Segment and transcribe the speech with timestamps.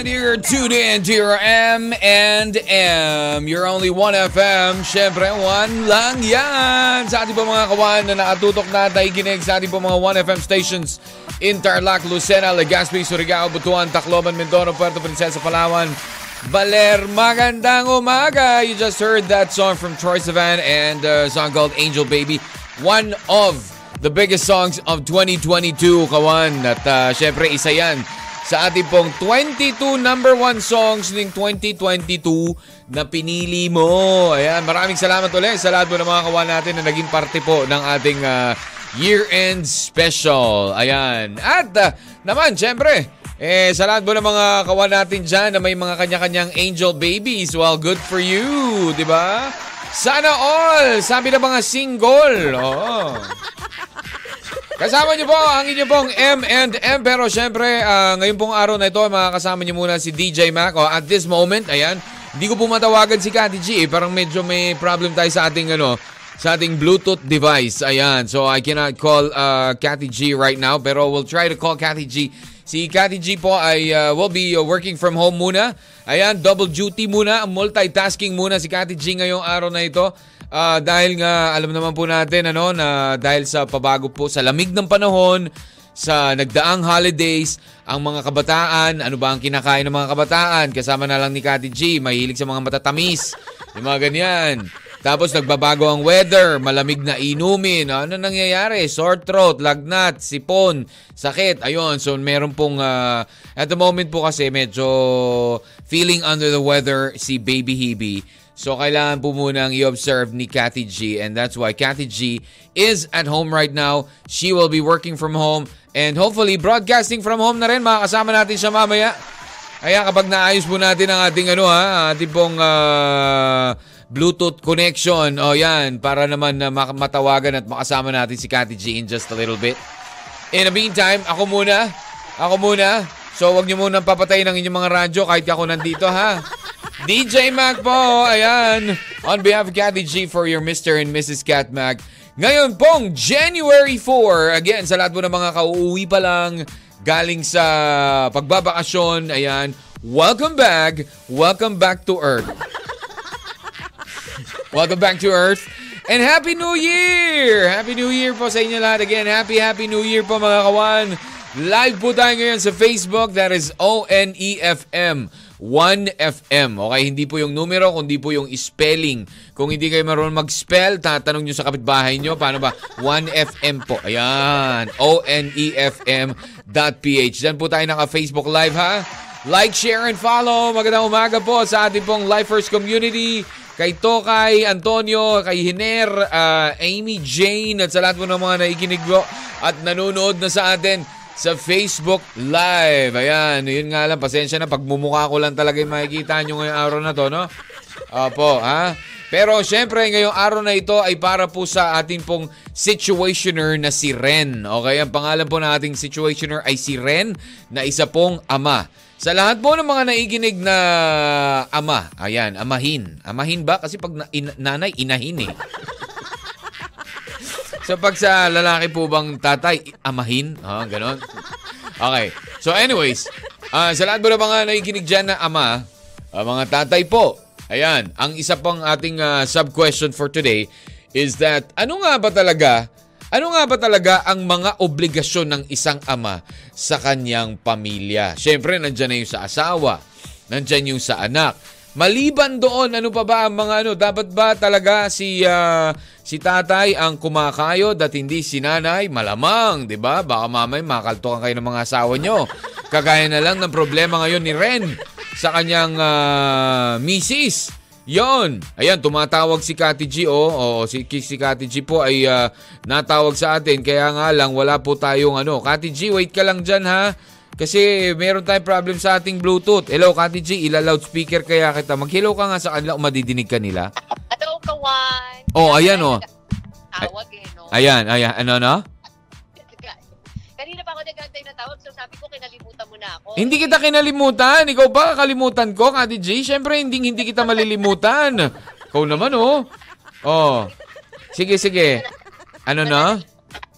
[0.00, 3.44] And you're tuned in to your M and M.
[3.44, 4.80] Your only 1FM.
[4.80, 7.04] Siyempre, one lang yan.
[7.04, 11.04] Sa ating po mga kawan na nakatutok na nakikinig sa ating po mga 1FM stations
[11.44, 15.92] in Tarlac, Lucena, Legazpi, Surigao, Butuan, Tacloban, Mindoro, Puerto Princesa, Palawan,
[16.48, 18.64] Baler, magandang umaga.
[18.64, 22.40] You just heard that song from Troy Sivan and a song called Angel Baby.
[22.80, 23.60] One of
[24.00, 26.64] the biggest songs of 2022, kawan.
[26.64, 28.00] At uh, syempre, isa yan
[28.50, 32.18] sa ating pong 22 number one songs ng 2022
[32.90, 34.34] na pinili mo.
[34.34, 37.62] Ayan, maraming salamat ulit sa lahat po ng mga kawan natin na naging parte po
[37.70, 38.58] ng ating uh,
[38.98, 40.74] year-end special.
[40.74, 41.38] Ayan.
[41.38, 41.94] At uh,
[42.26, 43.06] naman, syempre,
[43.38, 47.54] eh, sa lahat po ng mga kawan natin dyan na may mga kanya-kanyang angel babies,
[47.54, 49.54] well, good for you, di ba?
[49.94, 50.98] Sana all!
[50.98, 52.50] Sabi na mga single.
[52.58, 53.14] Oo.
[54.80, 57.04] Kasama niyo po ang inyo pong M and M.
[57.04, 60.72] Pero syempre uh, ngayon pong araw na ito makakasama niyo muna si DJ Mac.
[60.72, 62.00] Oh, at this moment ayan
[62.32, 65.76] hindi ko po matawagan si Kati G eh, parang medyo may problem tayo sa ating
[65.76, 66.00] ano
[66.40, 67.84] sa ating Bluetooth device.
[67.84, 71.76] Ayan so I cannot call uh, Kati G right now pero we'll try to call
[71.76, 72.32] Kati G.
[72.64, 75.76] Si Kati G po ay uh, will be working from home muna.
[76.08, 80.08] Ayan, double duty muna, multitasking muna si Kati G ngayong araw na ito.
[80.50, 84.74] Uh, dahil nga alam naman po natin ano na dahil sa pabago po sa lamig
[84.74, 85.46] ng panahon,
[85.94, 90.66] sa nagdaang holidays, ang mga kabataan, ano ba ang kinakain ng mga kabataan?
[90.74, 93.34] Kasama na lang ni Kati G, mahilig sa mga matatamis,
[93.78, 94.56] yung mga ganyan.
[95.00, 97.88] Tapos nagbabago ang weather, malamig na inumin.
[97.88, 98.84] Ano nangyayari?
[98.84, 100.84] Sore throat, lagnat, sipon,
[101.16, 101.64] sakit.
[101.64, 103.24] Ayun, so meron pong uh,
[103.56, 104.84] at the moment po kasi medyo
[105.88, 108.39] feeling under the weather si Baby Hebe.
[108.60, 112.44] So kailangan po munang i-observe ni Kathy G and that's why Kathy G
[112.76, 114.04] is at home right now.
[114.28, 115.64] She will be working from home
[115.96, 117.80] and hopefully broadcasting from home na rin.
[117.80, 119.16] Makakasama natin siya mamaya.
[119.80, 123.72] Ayan, kapag naayos po natin ang ating ano ha, ating pong uh,
[124.12, 125.40] Bluetooth connection.
[125.40, 129.36] O yan, para naman na matawagan at makasama natin si Kati G in just a
[129.40, 129.80] little bit.
[130.52, 131.88] In the meantime, ako muna.
[132.36, 133.08] Ako muna.
[133.40, 136.44] So, wag niyo muna papatayin ang inyong mga radyo kahit ako nandito, ha?
[137.08, 138.92] DJ Mac po, ayan.
[139.24, 141.00] On behalf of Kathy G for your Mr.
[141.00, 141.40] and Mrs.
[141.40, 142.04] Cat Mac.
[142.36, 146.68] Ngayon pong January 4, again, sa lahat po ng mga kauuwi pa lang,
[147.00, 147.64] galing sa
[148.28, 149.72] pagbabakasyon, ayan,
[150.04, 152.52] welcome back, welcome back to Earth.
[154.76, 155.64] Welcome back to Earth.
[156.12, 157.72] And Happy New Year!
[157.72, 159.00] Happy New Year po sa inyo lahat.
[159.00, 161.06] Again, Happy Happy New Year po mga kawan.
[161.58, 163.34] Live po tayo ngayon sa Facebook.
[163.34, 165.26] That is O-N-E-F-M.
[165.58, 166.70] 1FM.
[166.78, 169.26] Okay, hindi po yung numero, kundi po yung spelling.
[169.50, 172.70] Kung hindi kayo marunong mag-spell, tatanong nyo sa kapitbahay nyo, paano ba?
[173.02, 173.98] 1FM po.
[174.06, 174.94] Ayan.
[175.02, 176.38] O-N-E-F-M
[176.70, 177.42] dot PH.
[177.42, 179.02] Diyan po tayo naka-Facebook Live, ha?
[179.42, 180.70] Like, share, and follow.
[180.70, 183.42] Magandang umaga po sa ating pong Lifers Community
[183.74, 189.02] kay Tokay, Antonio, kay Hiner, uh, Amy Jane, at sa lahat po ng mga naikinig
[189.02, 189.26] po
[189.66, 191.02] at nanonood na sa atin
[191.40, 193.16] sa Facebook Live.
[193.16, 197.00] Ayan, yun nga lang, pasensya na, pagmumukha ko lang talaga yung makikita nyo ngayong araw
[197.00, 197.48] na to, no?
[198.12, 198.92] Opo, ha?
[199.32, 204.12] Pero syempre, ngayong araw na ito ay para po sa ating pong situationer na si
[204.12, 204.68] Ren.
[204.68, 207.32] Okay, ang pangalan po ng ating situationer ay si Ren
[207.72, 208.84] na isa pong ama.
[209.16, 210.76] Sa lahat po ng mga naiginig na
[211.72, 213.16] ama, ayan, amahin.
[213.24, 213.80] Amahin ba?
[213.80, 215.52] Kasi pag na, in, nanay, inahin eh.
[217.84, 220.56] So pag sa lalaki po bang tatay, amahin?
[220.60, 221.20] Oh, ganon.
[222.00, 222.32] Okay.
[222.64, 223.28] So anyways,
[223.72, 225.84] uh, sa lahat po ng mga naiginig dyan na ama,
[226.32, 227.36] uh, mga tatay po,
[227.68, 230.64] ayan, ang isa pang ating uh, sub-question for today
[231.12, 232.86] is that ano nga ba talaga
[233.30, 236.42] ano nga ba talaga ang mga obligasyon ng isang ama
[236.74, 238.34] sa kanyang pamilya?
[238.34, 240.02] Siyempre, nandyan na yung sa asawa,
[240.50, 241.54] nandyan yung sa anak.
[241.98, 243.92] Maliban doon, ano pa ba ang mga ano?
[243.98, 245.90] Dapat ba talaga si uh,
[246.22, 249.10] si tatay ang kumakayod at hindi si nanay?
[249.10, 250.22] Malamang, 'di ba?
[250.22, 252.46] Baka mamay makaltukan kayo ng mga asawa nyo.
[252.94, 254.86] Kagaya na lang ng problema ngayon ni Ren
[255.34, 257.74] sa kanyang uh, misis.
[258.06, 258.62] Yon.
[258.74, 260.26] Ayan, tumatawag si Kati G.
[260.26, 262.50] Oh, oh si, si Kati G po ay uh,
[262.86, 263.82] natawag sa atin.
[263.82, 265.62] Kaya nga lang, wala po tayong ano.
[265.62, 267.14] Kati G, wait ka lang dyan ha.
[267.56, 269.88] Kasi meron tayong problem sa ating Bluetooth.
[269.88, 271.92] Hello, Kati G, ila loudspeaker kaya kita.
[271.94, 273.92] Mag-hello ka nga sa kanila kung madidinig ka nila.
[274.32, 275.40] Hello, kawan.
[275.52, 276.16] Oh, ayan, oh.
[276.90, 277.68] Tawag eh, no?
[277.70, 278.32] Ayan, ayan.
[278.34, 278.74] Ano, no?
[280.56, 283.28] Kanina pa ako nagantay na tawag, so sabi ko kinalimutan mo na ako.
[283.32, 284.68] Hindi kita kinalimutan.
[284.68, 286.44] Ikaw ba kakalimutan ko, Kati G?
[286.44, 288.52] Siyempre, hindi, hindi kita malilimutan.
[288.88, 289.64] Ikaw naman, oh.
[290.20, 290.68] Oh.
[291.32, 292.04] Sige, sige.
[292.64, 293.16] Ano na?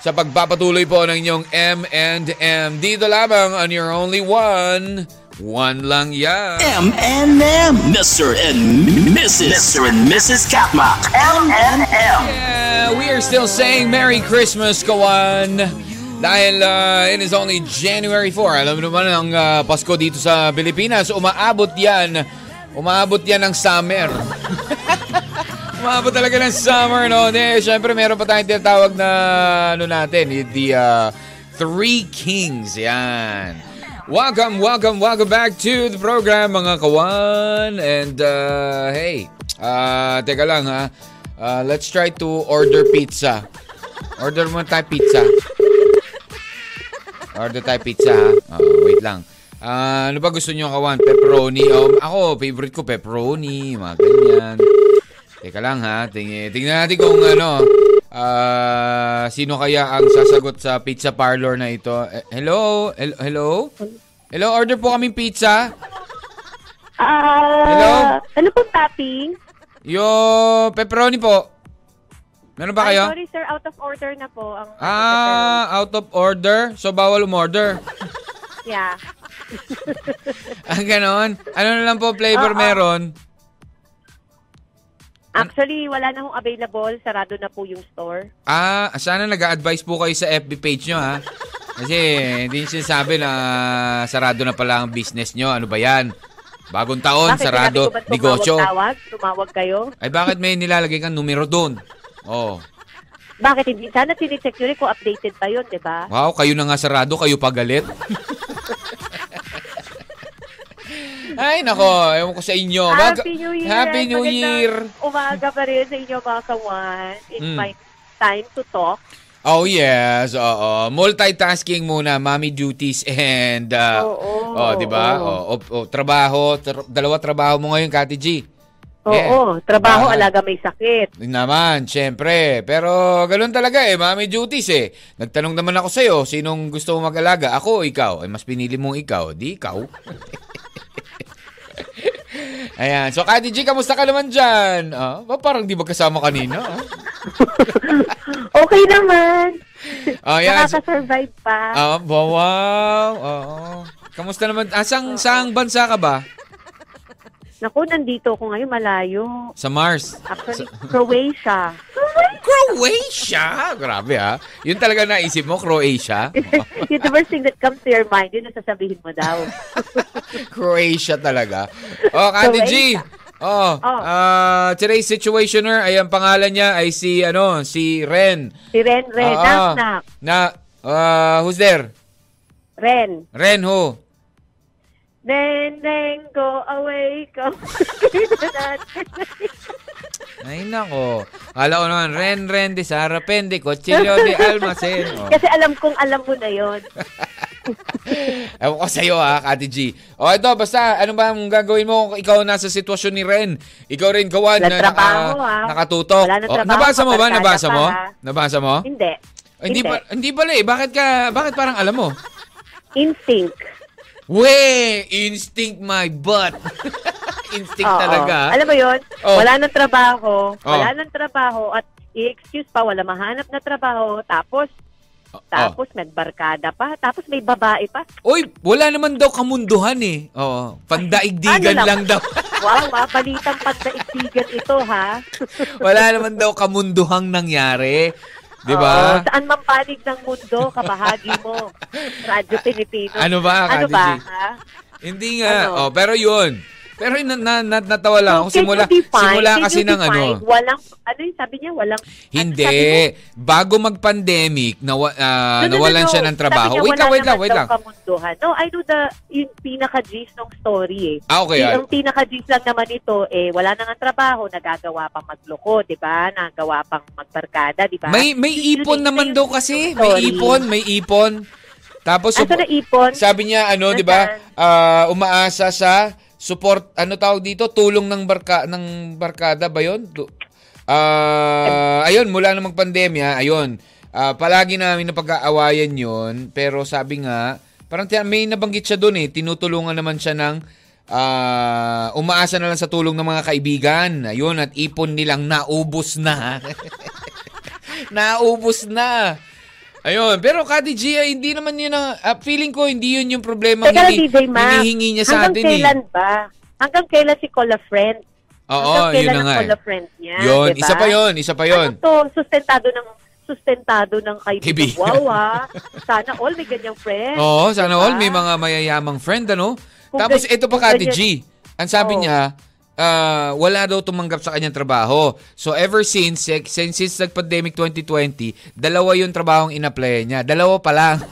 [0.00, 2.70] sa pagpapatuloy po ng inyong M&M.
[2.80, 5.04] Dito lamang on your only one.
[5.40, 6.60] One lang yan.
[6.60, 7.72] M&M.
[7.92, 8.32] Mr.
[8.36, 9.52] and Mrs.
[9.56, 9.88] Mr.
[9.88, 10.48] and Mrs.
[10.48, 11.12] Katmak.
[11.12, 11.78] M&M.
[11.84, 15.64] Yeah, we are still saying Merry Christmas, Kawan.
[16.20, 18.68] Dahil uh, it is only January 4.
[18.68, 21.08] Alam mo naman ang uh, Pasko dito sa Pilipinas.
[21.08, 22.24] Umaabot yan.
[22.76, 24.12] Umaabot yan ng summer.
[25.80, 27.32] Umaabot talaga ng summer, no?
[27.32, 29.08] De, syempre, meron pa tayong tinatawag na
[29.72, 31.08] ano natin, the uh,
[31.56, 32.76] Three Kings.
[32.76, 33.56] Yan.
[34.04, 37.80] Welcome, welcome, welcome back to the program, mga kawan.
[37.80, 40.92] And, uh, hey, uh, teka lang ha.
[41.40, 43.48] Uh, let's try to order pizza.
[44.20, 45.24] Order mo tayo pizza.
[47.40, 48.28] Order tayo pizza ha.
[48.60, 49.24] Uh, wait lang.
[49.64, 51.00] Ah, ano ba gusto nyo kawan?
[51.00, 51.64] Pepperoni?
[51.72, 53.80] Oh, ako, favorite ko pepperoni.
[53.80, 54.58] Mga ganyan.
[55.50, 56.06] Teka lang ha.
[56.06, 57.66] Ting tingnan natin kung ano.
[58.06, 61.90] ah, sino kaya ang sasagot sa pizza parlor na ito?
[62.06, 62.94] Eh, hello?
[62.94, 63.18] Hello?
[63.18, 63.48] Hello?
[64.30, 64.46] Hello?
[64.54, 65.74] Order po kaming pizza.
[66.94, 67.90] Ah, Hello?
[68.30, 69.28] ano pong topping?
[69.82, 70.06] Yo,
[70.70, 71.50] pepperoni po.
[72.54, 73.10] Meron ba kayo?
[73.10, 74.54] Ay, sorry sir, out of order na po.
[74.54, 76.70] Ang, Ah, out of order.
[76.78, 77.82] So, bawal umorder.
[78.62, 78.94] Yeah.
[80.70, 81.34] Ah, ganon.
[81.58, 82.60] Ano na lang po flavor Oo.
[82.60, 83.10] meron?
[85.30, 86.90] Actually, wala na hong available.
[87.06, 88.34] Sarado na po yung store.
[88.42, 91.22] Ah, sana nag-advise po kayo sa FB page nyo, ha?
[91.78, 91.96] Kasi
[92.50, 93.30] hindi nyo sinasabi na
[94.10, 95.54] sarado na pala ang business nyo.
[95.54, 96.10] Ano ba yan?
[96.70, 98.54] Bagong taon, Bakit sarado, ko ba negosyo.
[98.58, 99.78] Tumawag, tumawag kayo?
[99.98, 101.78] Ay, bakit may nilalagay kang numero doon?
[102.26, 102.62] Oh.
[103.42, 103.90] Bakit hindi?
[103.90, 106.06] Sana tinicheck nyo rin kung updated pa yun, di ba?
[106.06, 107.82] Wow, kayo na nga sarado, kayo pa galit.
[111.40, 112.84] Ay, nako, ewan ko sa inyo.
[112.92, 113.70] Mag- Happy New Year!
[113.70, 114.72] Happy New Magandang Year!
[115.00, 117.14] Umaga pa rin sa inyo mga kawan.
[117.26, 117.56] It's Mm.
[117.56, 117.70] my
[118.18, 119.00] time to talk.
[119.40, 120.92] Oh yes, oo.
[120.92, 125.16] Multitasking muna, mommy duties and uh, Oo, oh, 'di ba?
[125.16, 128.44] Oh, oh, oh, trabaho, tra- dalawa trabaho mo ngayon, Kati G.
[129.00, 129.16] Oo,
[129.56, 129.64] Yeah.
[129.64, 130.20] trabaho, Bahay.
[130.20, 131.16] alaga may sakit.
[131.24, 132.60] Naman, syempre.
[132.60, 132.92] Pero
[133.24, 134.92] ganoon talaga eh, mommy duties eh.
[135.16, 137.56] Nagtanong naman ako sa iyo, sinong gusto mo mag-alaga?
[137.56, 138.20] Ako o ikaw?
[138.20, 139.80] Ay mas pinili mong ikaw, di ikaw.
[142.80, 143.12] Ayan.
[143.12, 144.96] So, Kati G, kamusta ka naman dyan?
[144.96, 146.64] Ah, ba, parang di magkasama kanina.
[146.64, 146.80] ah.
[148.50, 149.60] Okay naman.
[150.24, 150.64] Oh, yan.
[150.64, 151.60] Nakaka-survive pa.
[151.76, 153.10] Ah, wow.
[153.14, 153.84] Oo.
[154.16, 154.66] Kamusta naman?
[154.74, 156.24] Asang saang bansa ka ba?
[157.60, 159.24] Naku, nandito ako ngayon malayo.
[159.52, 160.16] Sa Mars.
[160.24, 161.76] Actually, Croatia.
[161.92, 163.76] Croatia?
[163.76, 164.40] Grabe ha.
[164.64, 166.32] Yun talaga naisip mo, Croatia?
[166.90, 169.44] Yung the first thing that comes to your mind, yun ang sasabihin mo daw.
[170.56, 171.68] Croatia talaga.
[172.16, 172.72] Oh, Kati G.
[173.40, 174.00] Oh, Oh.
[174.04, 178.52] ah, today's situationer ay ang pangalan niya ay si ano, si Ren.
[178.68, 179.44] Si Ren, Ren, Oo.
[179.44, 180.02] knock, knock.
[180.20, 180.36] Na
[180.84, 181.92] ah, who's there?
[182.76, 183.24] Ren.
[183.32, 183.96] Ren who?
[185.30, 187.46] Ren, Ren, go away, go.
[190.40, 191.22] Ay nako.
[191.54, 195.06] Kala ko naman, Ren Ren de Sarapen de Cochillo de Almacen.
[195.20, 195.28] Oh.
[195.30, 196.80] Kasi alam kong alam mo na yon.
[198.62, 199.92] Ewan ko sa'yo ha, Kati G.
[200.16, 203.50] O ito, basta, ano ba ang gagawin mo kung ikaw nasa sitwasyon ni Ren?
[203.86, 205.06] Ikaw rin, Kawan, na naka,
[205.36, 205.70] ha?
[205.70, 206.26] nakatutok.
[206.26, 207.26] Wala na trabaho, nabasa mo ba?
[207.30, 207.84] Nabasa pa, mo?
[207.86, 208.04] ha?
[208.24, 208.74] Nabasa mo?
[208.82, 209.12] Hindi.
[209.60, 210.64] Ay, hindi, pa, hindi pala eh.
[210.64, 212.08] Bakit ka, bakit parang alam mo?
[212.96, 213.54] Instinct.
[214.30, 214.54] We,
[215.10, 216.54] instinct my butt.
[217.58, 217.98] instinct Oo.
[217.98, 218.34] talaga.
[218.46, 218.54] ha?
[218.54, 218.98] Alam mo yon?
[219.26, 219.42] Oh.
[219.42, 220.54] Wala nang trabaho.
[220.54, 220.70] Oh.
[220.70, 221.82] Wala nang trabaho at
[222.14, 224.22] i-excuse pa, wala mahanap na trabaho.
[224.22, 224.70] Tapos,
[225.30, 225.38] Oh.
[225.46, 226.98] tapos nagbarkada pa.
[226.98, 228.02] Tapos may babae pa.
[228.26, 230.26] Uy, wala naman daw kamunduhan eh.
[230.34, 232.02] Oo, pandaigdigan Ano lang lang?
[232.06, 232.20] daw.
[232.60, 235.16] Wow, ah, balitang pagdaigdigan ito, ha?
[235.86, 238.12] wala naman daw kamunduhang nangyari.
[238.60, 239.24] Di ba?
[239.24, 241.72] saan man panig ng mundo, kabahagi mo.
[242.28, 243.16] Radyo Pilipino.
[243.16, 244.06] Ano ba, Ano Kati ba?
[245.00, 245.70] Hindi nga.
[245.70, 245.88] Ano?
[245.88, 246.60] Oh, pero yun.
[247.00, 248.48] Pero na, na, na, natawa lang ako.
[248.52, 250.22] So, can Simula, define- simula kasi ng ano.
[250.44, 251.72] Walang, ano yung sabi niya?
[251.72, 252.68] Walang, Hindi.
[252.68, 256.10] Ano Bago mag-pandemic, nawa, ah, No, no, no, nawalan no.
[256.12, 256.76] siya ng trabaho.
[256.76, 257.66] Niya, wait lang, wait lang, wait lang.
[257.66, 258.34] kamunduhan.
[258.36, 259.00] No, I know the
[259.32, 261.18] yung pinaka-gist ng story eh.
[261.24, 261.64] Ah, okay.
[261.64, 261.80] ah.
[261.80, 266.28] Yung pinaka-gist lang naman ito, eh, wala na nga trabaho, nagagawa pang magloko, di ba?
[266.28, 268.12] Nagagawa pang magbarkada, di ba?
[268.12, 269.96] May, may ipon yun- naman daw yung kasi.
[269.96, 271.48] May ipon, may ipon.
[272.00, 273.12] Tapos, Asa na ipon?
[273.12, 278.64] sabi niya, ano, di ba, ah, umaasa sa support, ano tawag dito, tulong ng barka
[278.64, 280.08] ng barkada ba 'yon?
[280.08, 280.32] Tu-
[280.90, 283.78] Ah, ayun, mula na magpandemya, ayun.
[284.10, 286.50] ah, palagi namin na pag-aawayan yun.
[286.50, 289.30] Pero sabi nga, parang may nabanggit siya doon eh.
[289.30, 290.56] Tinutulungan naman siya ng
[291.06, 294.10] ah, umaasa na lang sa tulong ng mga kaibigan.
[294.26, 296.58] Ayun, at ipon nilang naubos na.
[298.16, 299.38] naubos na.
[300.00, 303.44] Ayun, pero Kati G, ay, hindi naman yun ang, ah, feeling ko hindi yun yung
[303.44, 304.80] problema Teka DJ Mac.
[304.80, 305.68] hinihingi niya sa Hanggang atin eh.
[305.68, 306.32] kailan ba?
[306.80, 308.18] Hanggang kailan si Cola Friend?
[308.66, 309.52] Oo, Hanggang yun na nga.
[309.52, 309.60] eh.
[309.60, 310.36] Cola Friend niya?
[310.40, 310.80] Yun, diba?
[310.80, 311.88] isa pa yun, isa pa yun.
[311.90, 313.06] Ano to, sustentado ng
[313.44, 314.94] sustentado ng kaibigan.
[314.96, 315.66] Wow, ah.
[316.00, 317.36] Sana all may ganyang friend.
[317.42, 318.00] Oo, sana Diba?
[318.00, 319.76] all may mga mayayamang friend, ano?
[320.08, 321.44] Kung Tapos ito pa Kati G.
[321.76, 322.22] Ang sabi Oo.
[322.22, 322.56] niya,
[323.00, 325.32] ah, wala daw tumanggap sa kanyang trabaho.
[325.56, 330.40] So ever since, since, since nag-pandemic 2020, dalawa yung trabahong in-apply niya.
[330.44, 331.16] Dalawa pa lang.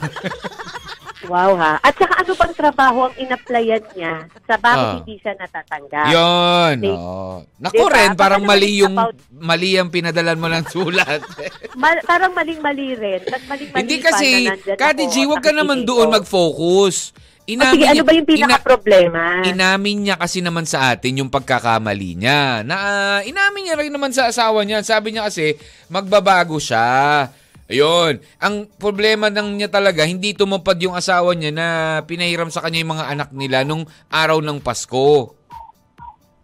[1.27, 1.77] Wow, ha.
[1.83, 4.95] At saka ano bang trabaho ang in-applyan niya sa bakit Ah.
[4.97, 6.05] hindi siya natatanggap?
[6.09, 6.75] Yun.
[6.79, 7.43] Di- oo.
[7.59, 7.91] Naku Diba?
[7.93, 11.21] rin, Baka parang naman mali yung, about- mali ang pinadalan mo ng sulat.
[11.81, 13.21] Ma- parang maling-mali rin.
[13.27, 17.13] At maling-mali Hindi kasi, Kati G, huwag ka naman doon mag-focus.
[17.57, 19.23] O sige, ano ba yung ina- pinaka-problema?
[19.47, 22.61] Inamin niya kasi naman sa atin yung pagkakamali niya.
[22.61, 24.85] Na ah, inamin niya rin naman sa asawa niya.
[24.85, 25.57] Sabi niya kasi
[25.89, 27.25] magbabago siya.
[27.69, 28.21] Ayun.
[28.41, 31.67] Ang problema ng niya talaga, hindi tumupad yung asawa niya na
[32.05, 35.37] pinahiram sa kanya yung mga anak nila nung araw ng Pasko.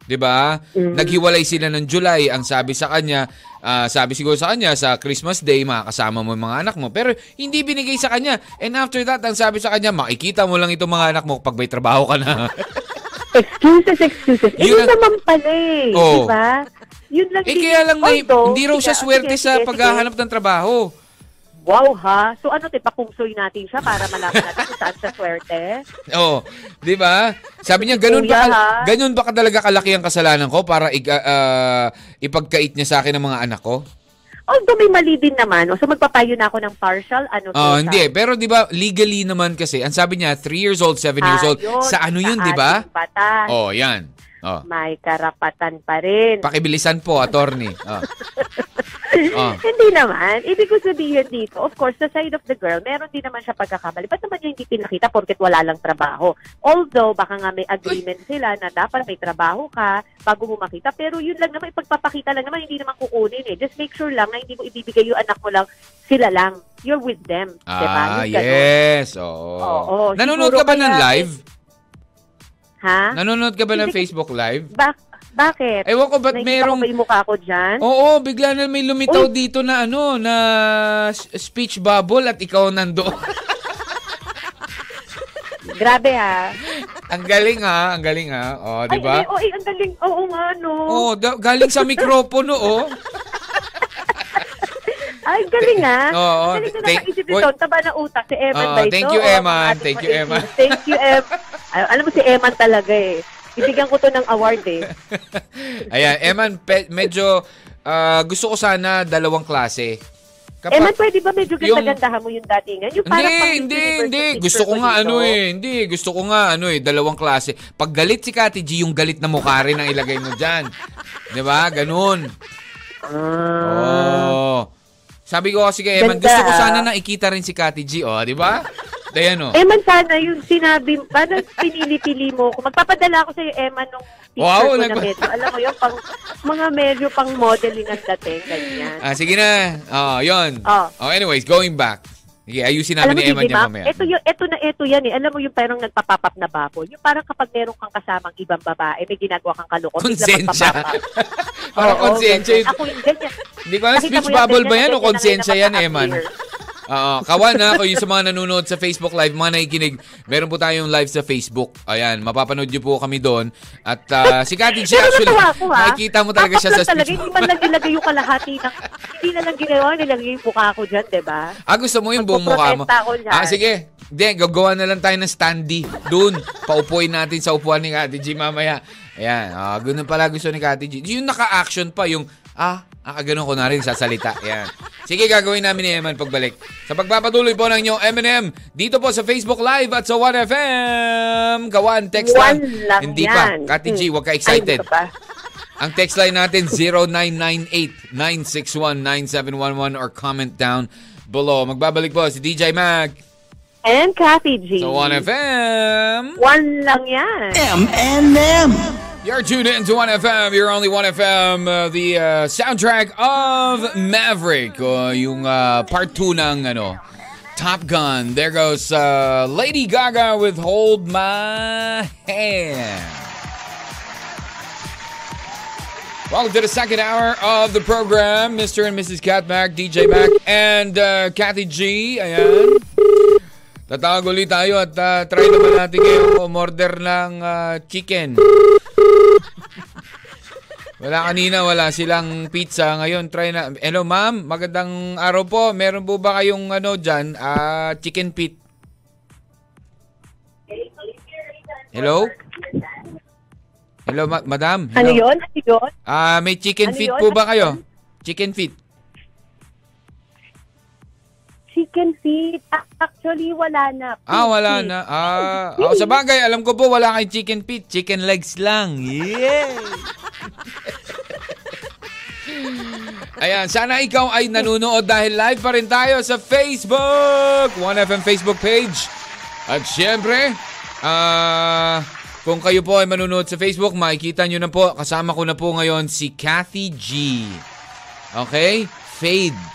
[0.05, 0.61] 'Di ba?
[0.73, 2.29] Naghiwalay sila ng July.
[2.29, 3.25] Ang sabi sa kanya,
[3.65, 6.93] ah, sabi siguro sa kanya sa Christmas Day makakasama mo yung mga anak mo.
[6.93, 8.37] Pero hindi binigay sa kanya.
[8.61, 11.57] And after that, ang sabi sa kanya, makikita mo lang itong mga anak mo pag
[11.57, 12.45] may trabaho ka na.
[13.35, 14.53] Excuses, excuses.
[14.55, 15.91] Eh, Yun yun naman pala eh.
[15.91, 16.23] Oo.
[16.23, 16.63] Di ba?
[17.11, 20.87] Yun lang eh kaya lang may, Although, hindi raw siya swerte sa paghahanap ng trabaho.
[21.65, 22.37] Wow ha.
[22.39, 25.63] So ano, te, pakungsoy natin siya para malaman natin kung saan siya swerte?
[26.21, 26.45] Oo.
[26.79, 27.33] 'Di ba?
[27.59, 31.89] Sabi niya, ganun ba, ka- ganun ba kadalaga kalaki ang kasalanan ko para ig- ah,
[32.21, 33.81] ipagkait niya sa akin ng mga anak ko?
[34.45, 35.73] Although may mali din naman.
[35.73, 37.25] So magpapayo na ako ng partial.
[37.33, 38.13] Ano to, Oh, hindi.
[38.13, 41.49] Pero 'di ba legally naman kasi, ang sabi niya 3 years old, 7 years Ah,
[41.49, 41.57] old.
[41.81, 42.85] Sa ano 'yun, 'di ba?
[43.49, 44.05] Oh, 'yan.
[44.45, 44.61] Oh.
[44.61, 46.45] May karapatan pa rin.
[46.45, 47.73] Pakibilisan po, attorney.
[47.89, 48.01] Oh.
[49.15, 49.55] Oh.
[49.63, 50.43] Hindi naman.
[50.43, 53.55] Ibig ko sabihin dito, of course, sa side of the girl, meron din naman siya
[53.55, 54.11] pagkakamali.
[54.11, 56.35] Ba't naman niya hindi pinakita porket wala lang trabaho?
[56.59, 60.91] Although, baka nga may agreement sila na dapat may trabaho ka bago mo makita.
[60.91, 63.55] Pero yun lang naman, ipagpapakita lang naman, hindi naman kukunin eh.
[63.55, 65.65] Just make sure lang na hindi mo ibibigay yung anak mo lang,
[66.11, 66.59] sila lang.
[66.83, 67.55] You're with them.
[67.63, 68.03] diba?
[68.03, 68.45] Ah, ganun.
[68.45, 69.15] yes.
[69.15, 69.55] Oo.
[69.63, 71.54] Oo, Nanonood siguro ka ba ng live?
[72.85, 73.17] Ha?
[73.17, 74.69] Nanonood ka ba ng Facebook live?
[74.69, 75.01] Bak-
[75.35, 75.83] bakit?
[75.83, 76.79] Ewan ko ba't Nakikita merong...
[76.79, 77.77] ko ba yung mukha ko dyan?
[77.83, 79.35] Oo, bigla na may lumitaw Uy!
[79.35, 80.35] dito na ano, na
[81.11, 83.11] speech bubble at ikaw nandoon.
[85.75, 86.55] Grabe ha.
[87.11, 88.55] ang galing ha, ang galing ha.
[88.63, 89.19] Oh, di ba?
[89.19, 89.91] Ay, oh, eh, ang galing.
[89.99, 90.71] Oo nga, no.
[90.87, 92.87] Oh, da- galing sa mikropono, oh.
[95.25, 96.01] Ay, galing ha.
[96.21, 97.41] Oo, galing na nakaisip Uy.
[97.41, 97.49] ito.
[97.59, 98.23] Taba na utak.
[98.29, 98.93] Si Eman Oo, ba ito?
[98.93, 99.73] thank you, Eman.
[99.81, 100.43] Thank you, Eman.
[100.55, 101.23] Thank you, Em.
[101.71, 103.23] Ay, alam mo si Eman talaga eh.
[103.55, 104.83] Ibigyan ko to ng award eh.
[105.95, 107.39] Ayan, Eman, pe- medyo
[107.81, 109.95] ah, gusto ko sana dalawang klase.
[110.59, 112.89] Kapag- Eman, pwede ba medyo Yung- ganda-gandahan mo yung datingan?
[112.91, 114.25] Yung parang Hindi, pang hindi, hindi.
[114.41, 115.01] Gusto ko nga dito.
[115.05, 115.41] ano eh.
[115.53, 117.53] Hindi, gusto ko nga ano eh, dalawang klase.
[117.53, 120.65] Pag galit si Kati G, yung galit na mukha rin ang ilagay mo dyan.
[121.31, 121.69] 'Di ba?
[121.69, 122.27] Ganun.
[123.05, 124.25] Ah.
[124.25, 124.61] Oh.
[125.25, 126.59] Sabi ko kasi kay Eman, Ganda, gusto ko ah.
[126.59, 128.61] sana na ikita rin si Kati G, oh, 'di ba?
[129.15, 129.51] Dayan oh.
[129.55, 132.59] Eman, sana yung sinabi, paano pinili-pili mo ko?
[132.59, 135.95] Magpapadala ako sa'yo, Eman, nung picture Wow, ko na nagpa- medyo, alam mo yung pang,
[136.43, 138.95] mga medyo pang modeling ang dating, ganyan.
[138.99, 139.79] Ah, sige na.
[139.87, 140.59] Oh, 'yon.
[140.67, 140.91] Oh.
[140.99, 142.03] Oh, anyways, going back.
[142.45, 143.85] Sige, ayusin Alam namin ni yan ma'am, mamaya.
[143.89, 145.17] ito, yung, ito na ito yan eh.
[145.17, 146.85] Alam mo yung parang nagpapapap na baboy.
[146.85, 150.69] Yung parang kapag meron kang kasamang ibang babae, may ginagawa kang kalukot, bigla Konsensya.
[151.75, 152.61] Parang Oo, konsensya.
[152.61, 152.71] ganyan.
[152.71, 153.31] Ako yung ganyan.
[153.65, 156.23] Hindi ko alam, speech bubble ba yan o konsensya na yan, naka-appear.
[156.85, 159.97] Oo, kawan na ako yung sa mga nanonood sa Facebook Live, mga nakikinig.
[160.29, 161.73] Meron po tayong live sa Facebook.
[161.89, 163.49] Ayan, mapapanood niyo po kami doon.
[163.81, 165.77] At ah, si Kati G, Pero actually, ako ha.
[165.89, 168.75] nakikita mo talaga siya sa talaga, speech Hindi man lang nilagay yung kalahati ng,
[169.17, 171.41] hindi na lang ginawa, nilagay yung mukha ko dyan, di ba?
[171.65, 172.83] Ah, gusto mo yung buong mukha mo?
[173.33, 173.89] Ah, sige.
[174.05, 175.81] Hindi, gagawa na lang tayo ng standee.
[176.13, 176.37] Doon,
[176.69, 178.85] paupuin natin sa upuan ni Kati G mamaya.
[179.17, 181.01] Ayan, ah, ganun pala gusto ni Kati G.
[181.17, 184.33] Yung naka-action pa, yung, ah, ah, ganun ko na rin sasalita.
[184.41, 184.65] Ayan.
[185.05, 186.57] Sige, gagawin namin ni Eman pagbalik.
[186.89, 191.69] Sa pagpapatuloy po ng inyong M&M, dito po sa Facebook Live at sa 1FM.
[191.69, 192.57] Kawan, text lang.
[192.57, 193.69] One lang Hindi yan.
[193.69, 193.77] pa.
[193.77, 194.81] Kati G, huwag ka Ay, excited.
[194.81, 195.13] pa ba?
[195.75, 196.65] Ang text line natin
[198.15, 200.87] 0998-961-9711 or comment down
[201.27, 201.67] below.
[201.67, 203.11] Magbabalik po si DJ Mag
[203.85, 204.81] And Kathy G.
[204.81, 206.41] sa 1FM.
[206.41, 207.49] One lang yan.
[207.53, 209.04] M&M.
[209.25, 210.53] You're tuned in to 1FM.
[210.53, 211.65] You're only 1FM.
[211.65, 214.79] Uh, the uh, soundtrack of Maverick.
[214.79, 217.01] Uh, yung uh, part 2 ng ano,
[217.57, 218.37] Top Gun.
[218.37, 223.01] There goes uh, Lady Gaga with Hold My Hand.
[226.29, 228.53] Welcome to the second hour of the program.
[228.53, 228.85] Mr.
[228.85, 229.25] and Mrs.
[229.25, 232.19] Cat Mac, DJ Mac, and uh, Kathy G.
[232.21, 232.77] Ayan.
[233.89, 238.37] Tatawag ulit tayo at uh, try naman natin kayo umorder ng uh, chicken.
[240.95, 242.95] Wala kanina, wala silang pizza.
[242.95, 243.69] Ngayon, try na.
[243.77, 244.41] Hello, ma'am.
[244.41, 245.63] Magandang araw po.
[245.69, 247.35] Meron po ba kayong ano dyan?
[247.35, 248.55] ah, chicken feet?
[251.91, 252.27] Hello?
[254.05, 254.87] Hello, ma- madam.
[254.91, 255.27] Ano Hello.
[255.27, 255.37] yun?
[255.37, 255.89] Ano yun?
[256.03, 257.19] Ah, may chicken Ano feet yun?
[257.19, 257.67] po ba Ano kayo?
[258.21, 258.73] Chicken feet.
[261.75, 262.63] Chicken feet.
[262.71, 264.15] Ah, Actually, wala na.
[264.23, 264.87] Ah, Pig wala feet.
[264.87, 264.99] na.
[265.03, 267.91] Ah, oh, sa bagay, alam ko po wala kayong chicken feet.
[267.91, 268.95] Chicken legs lang.
[269.03, 269.75] Yeah!
[273.35, 277.75] Ayan, sana ikaw ay nanonood dahil live pa rin tayo sa Facebook.
[277.75, 279.11] 1FM Facebook page.
[279.67, 280.55] At syempre,
[281.03, 281.99] ah,
[282.47, 285.75] kung kayo po ay manonood sa Facebook, makikita nyo na po, kasama ko na po
[285.75, 287.43] ngayon si Kathy G.
[288.31, 288.87] Okay?
[289.19, 289.74] Fade.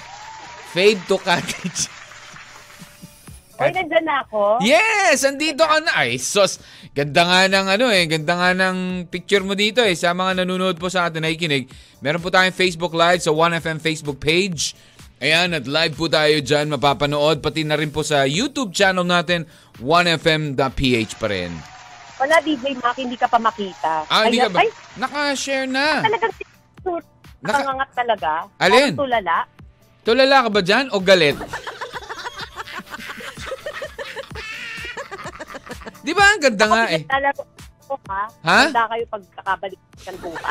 [0.70, 1.90] Fade to G.
[3.61, 4.56] Oy, nandyan na ako.
[4.64, 5.20] Yes!
[5.20, 5.92] Andito ka na.
[5.92, 6.56] Ay, sos.
[6.96, 8.09] Ganda nga ng ano eh.
[8.09, 9.92] Ganda nga ng picture mo dito eh.
[9.92, 11.68] Sa mga nanonood po sa atin na ikinig.
[12.00, 14.72] Meron po tayong Facebook Live sa 1FM Facebook page.
[15.20, 16.72] Ayan, at live po tayo dyan.
[16.72, 17.44] Mapapanood.
[17.44, 19.44] Pati na rin po sa YouTube channel natin,
[19.76, 21.52] 1FM.ph pa rin.
[22.16, 24.09] Wala, DJ Mac, hindi ka pa makita.
[24.09, 24.64] Ah, hindi ka ba?
[24.64, 26.00] Ay, Naka-share na.
[26.00, 27.04] talagang Naka-
[27.44, 28.30] nakangangat talaga.
[28.56, 28.92] Alin?
[28.96, 29.44] Tulala.
[30.00, 31.36] Tulala ka ba dyan o galit?
[36.00, 36.24] Di ba?
[36.32, 37.02] Ang ganda nga eh.
[37.04, 37.40] Talaga
[37.84, 38.24] ko, ha?
[38.42, 38.60] Ha?
[38.66, 40.50] Handa kayo pagkakabalik ng buka.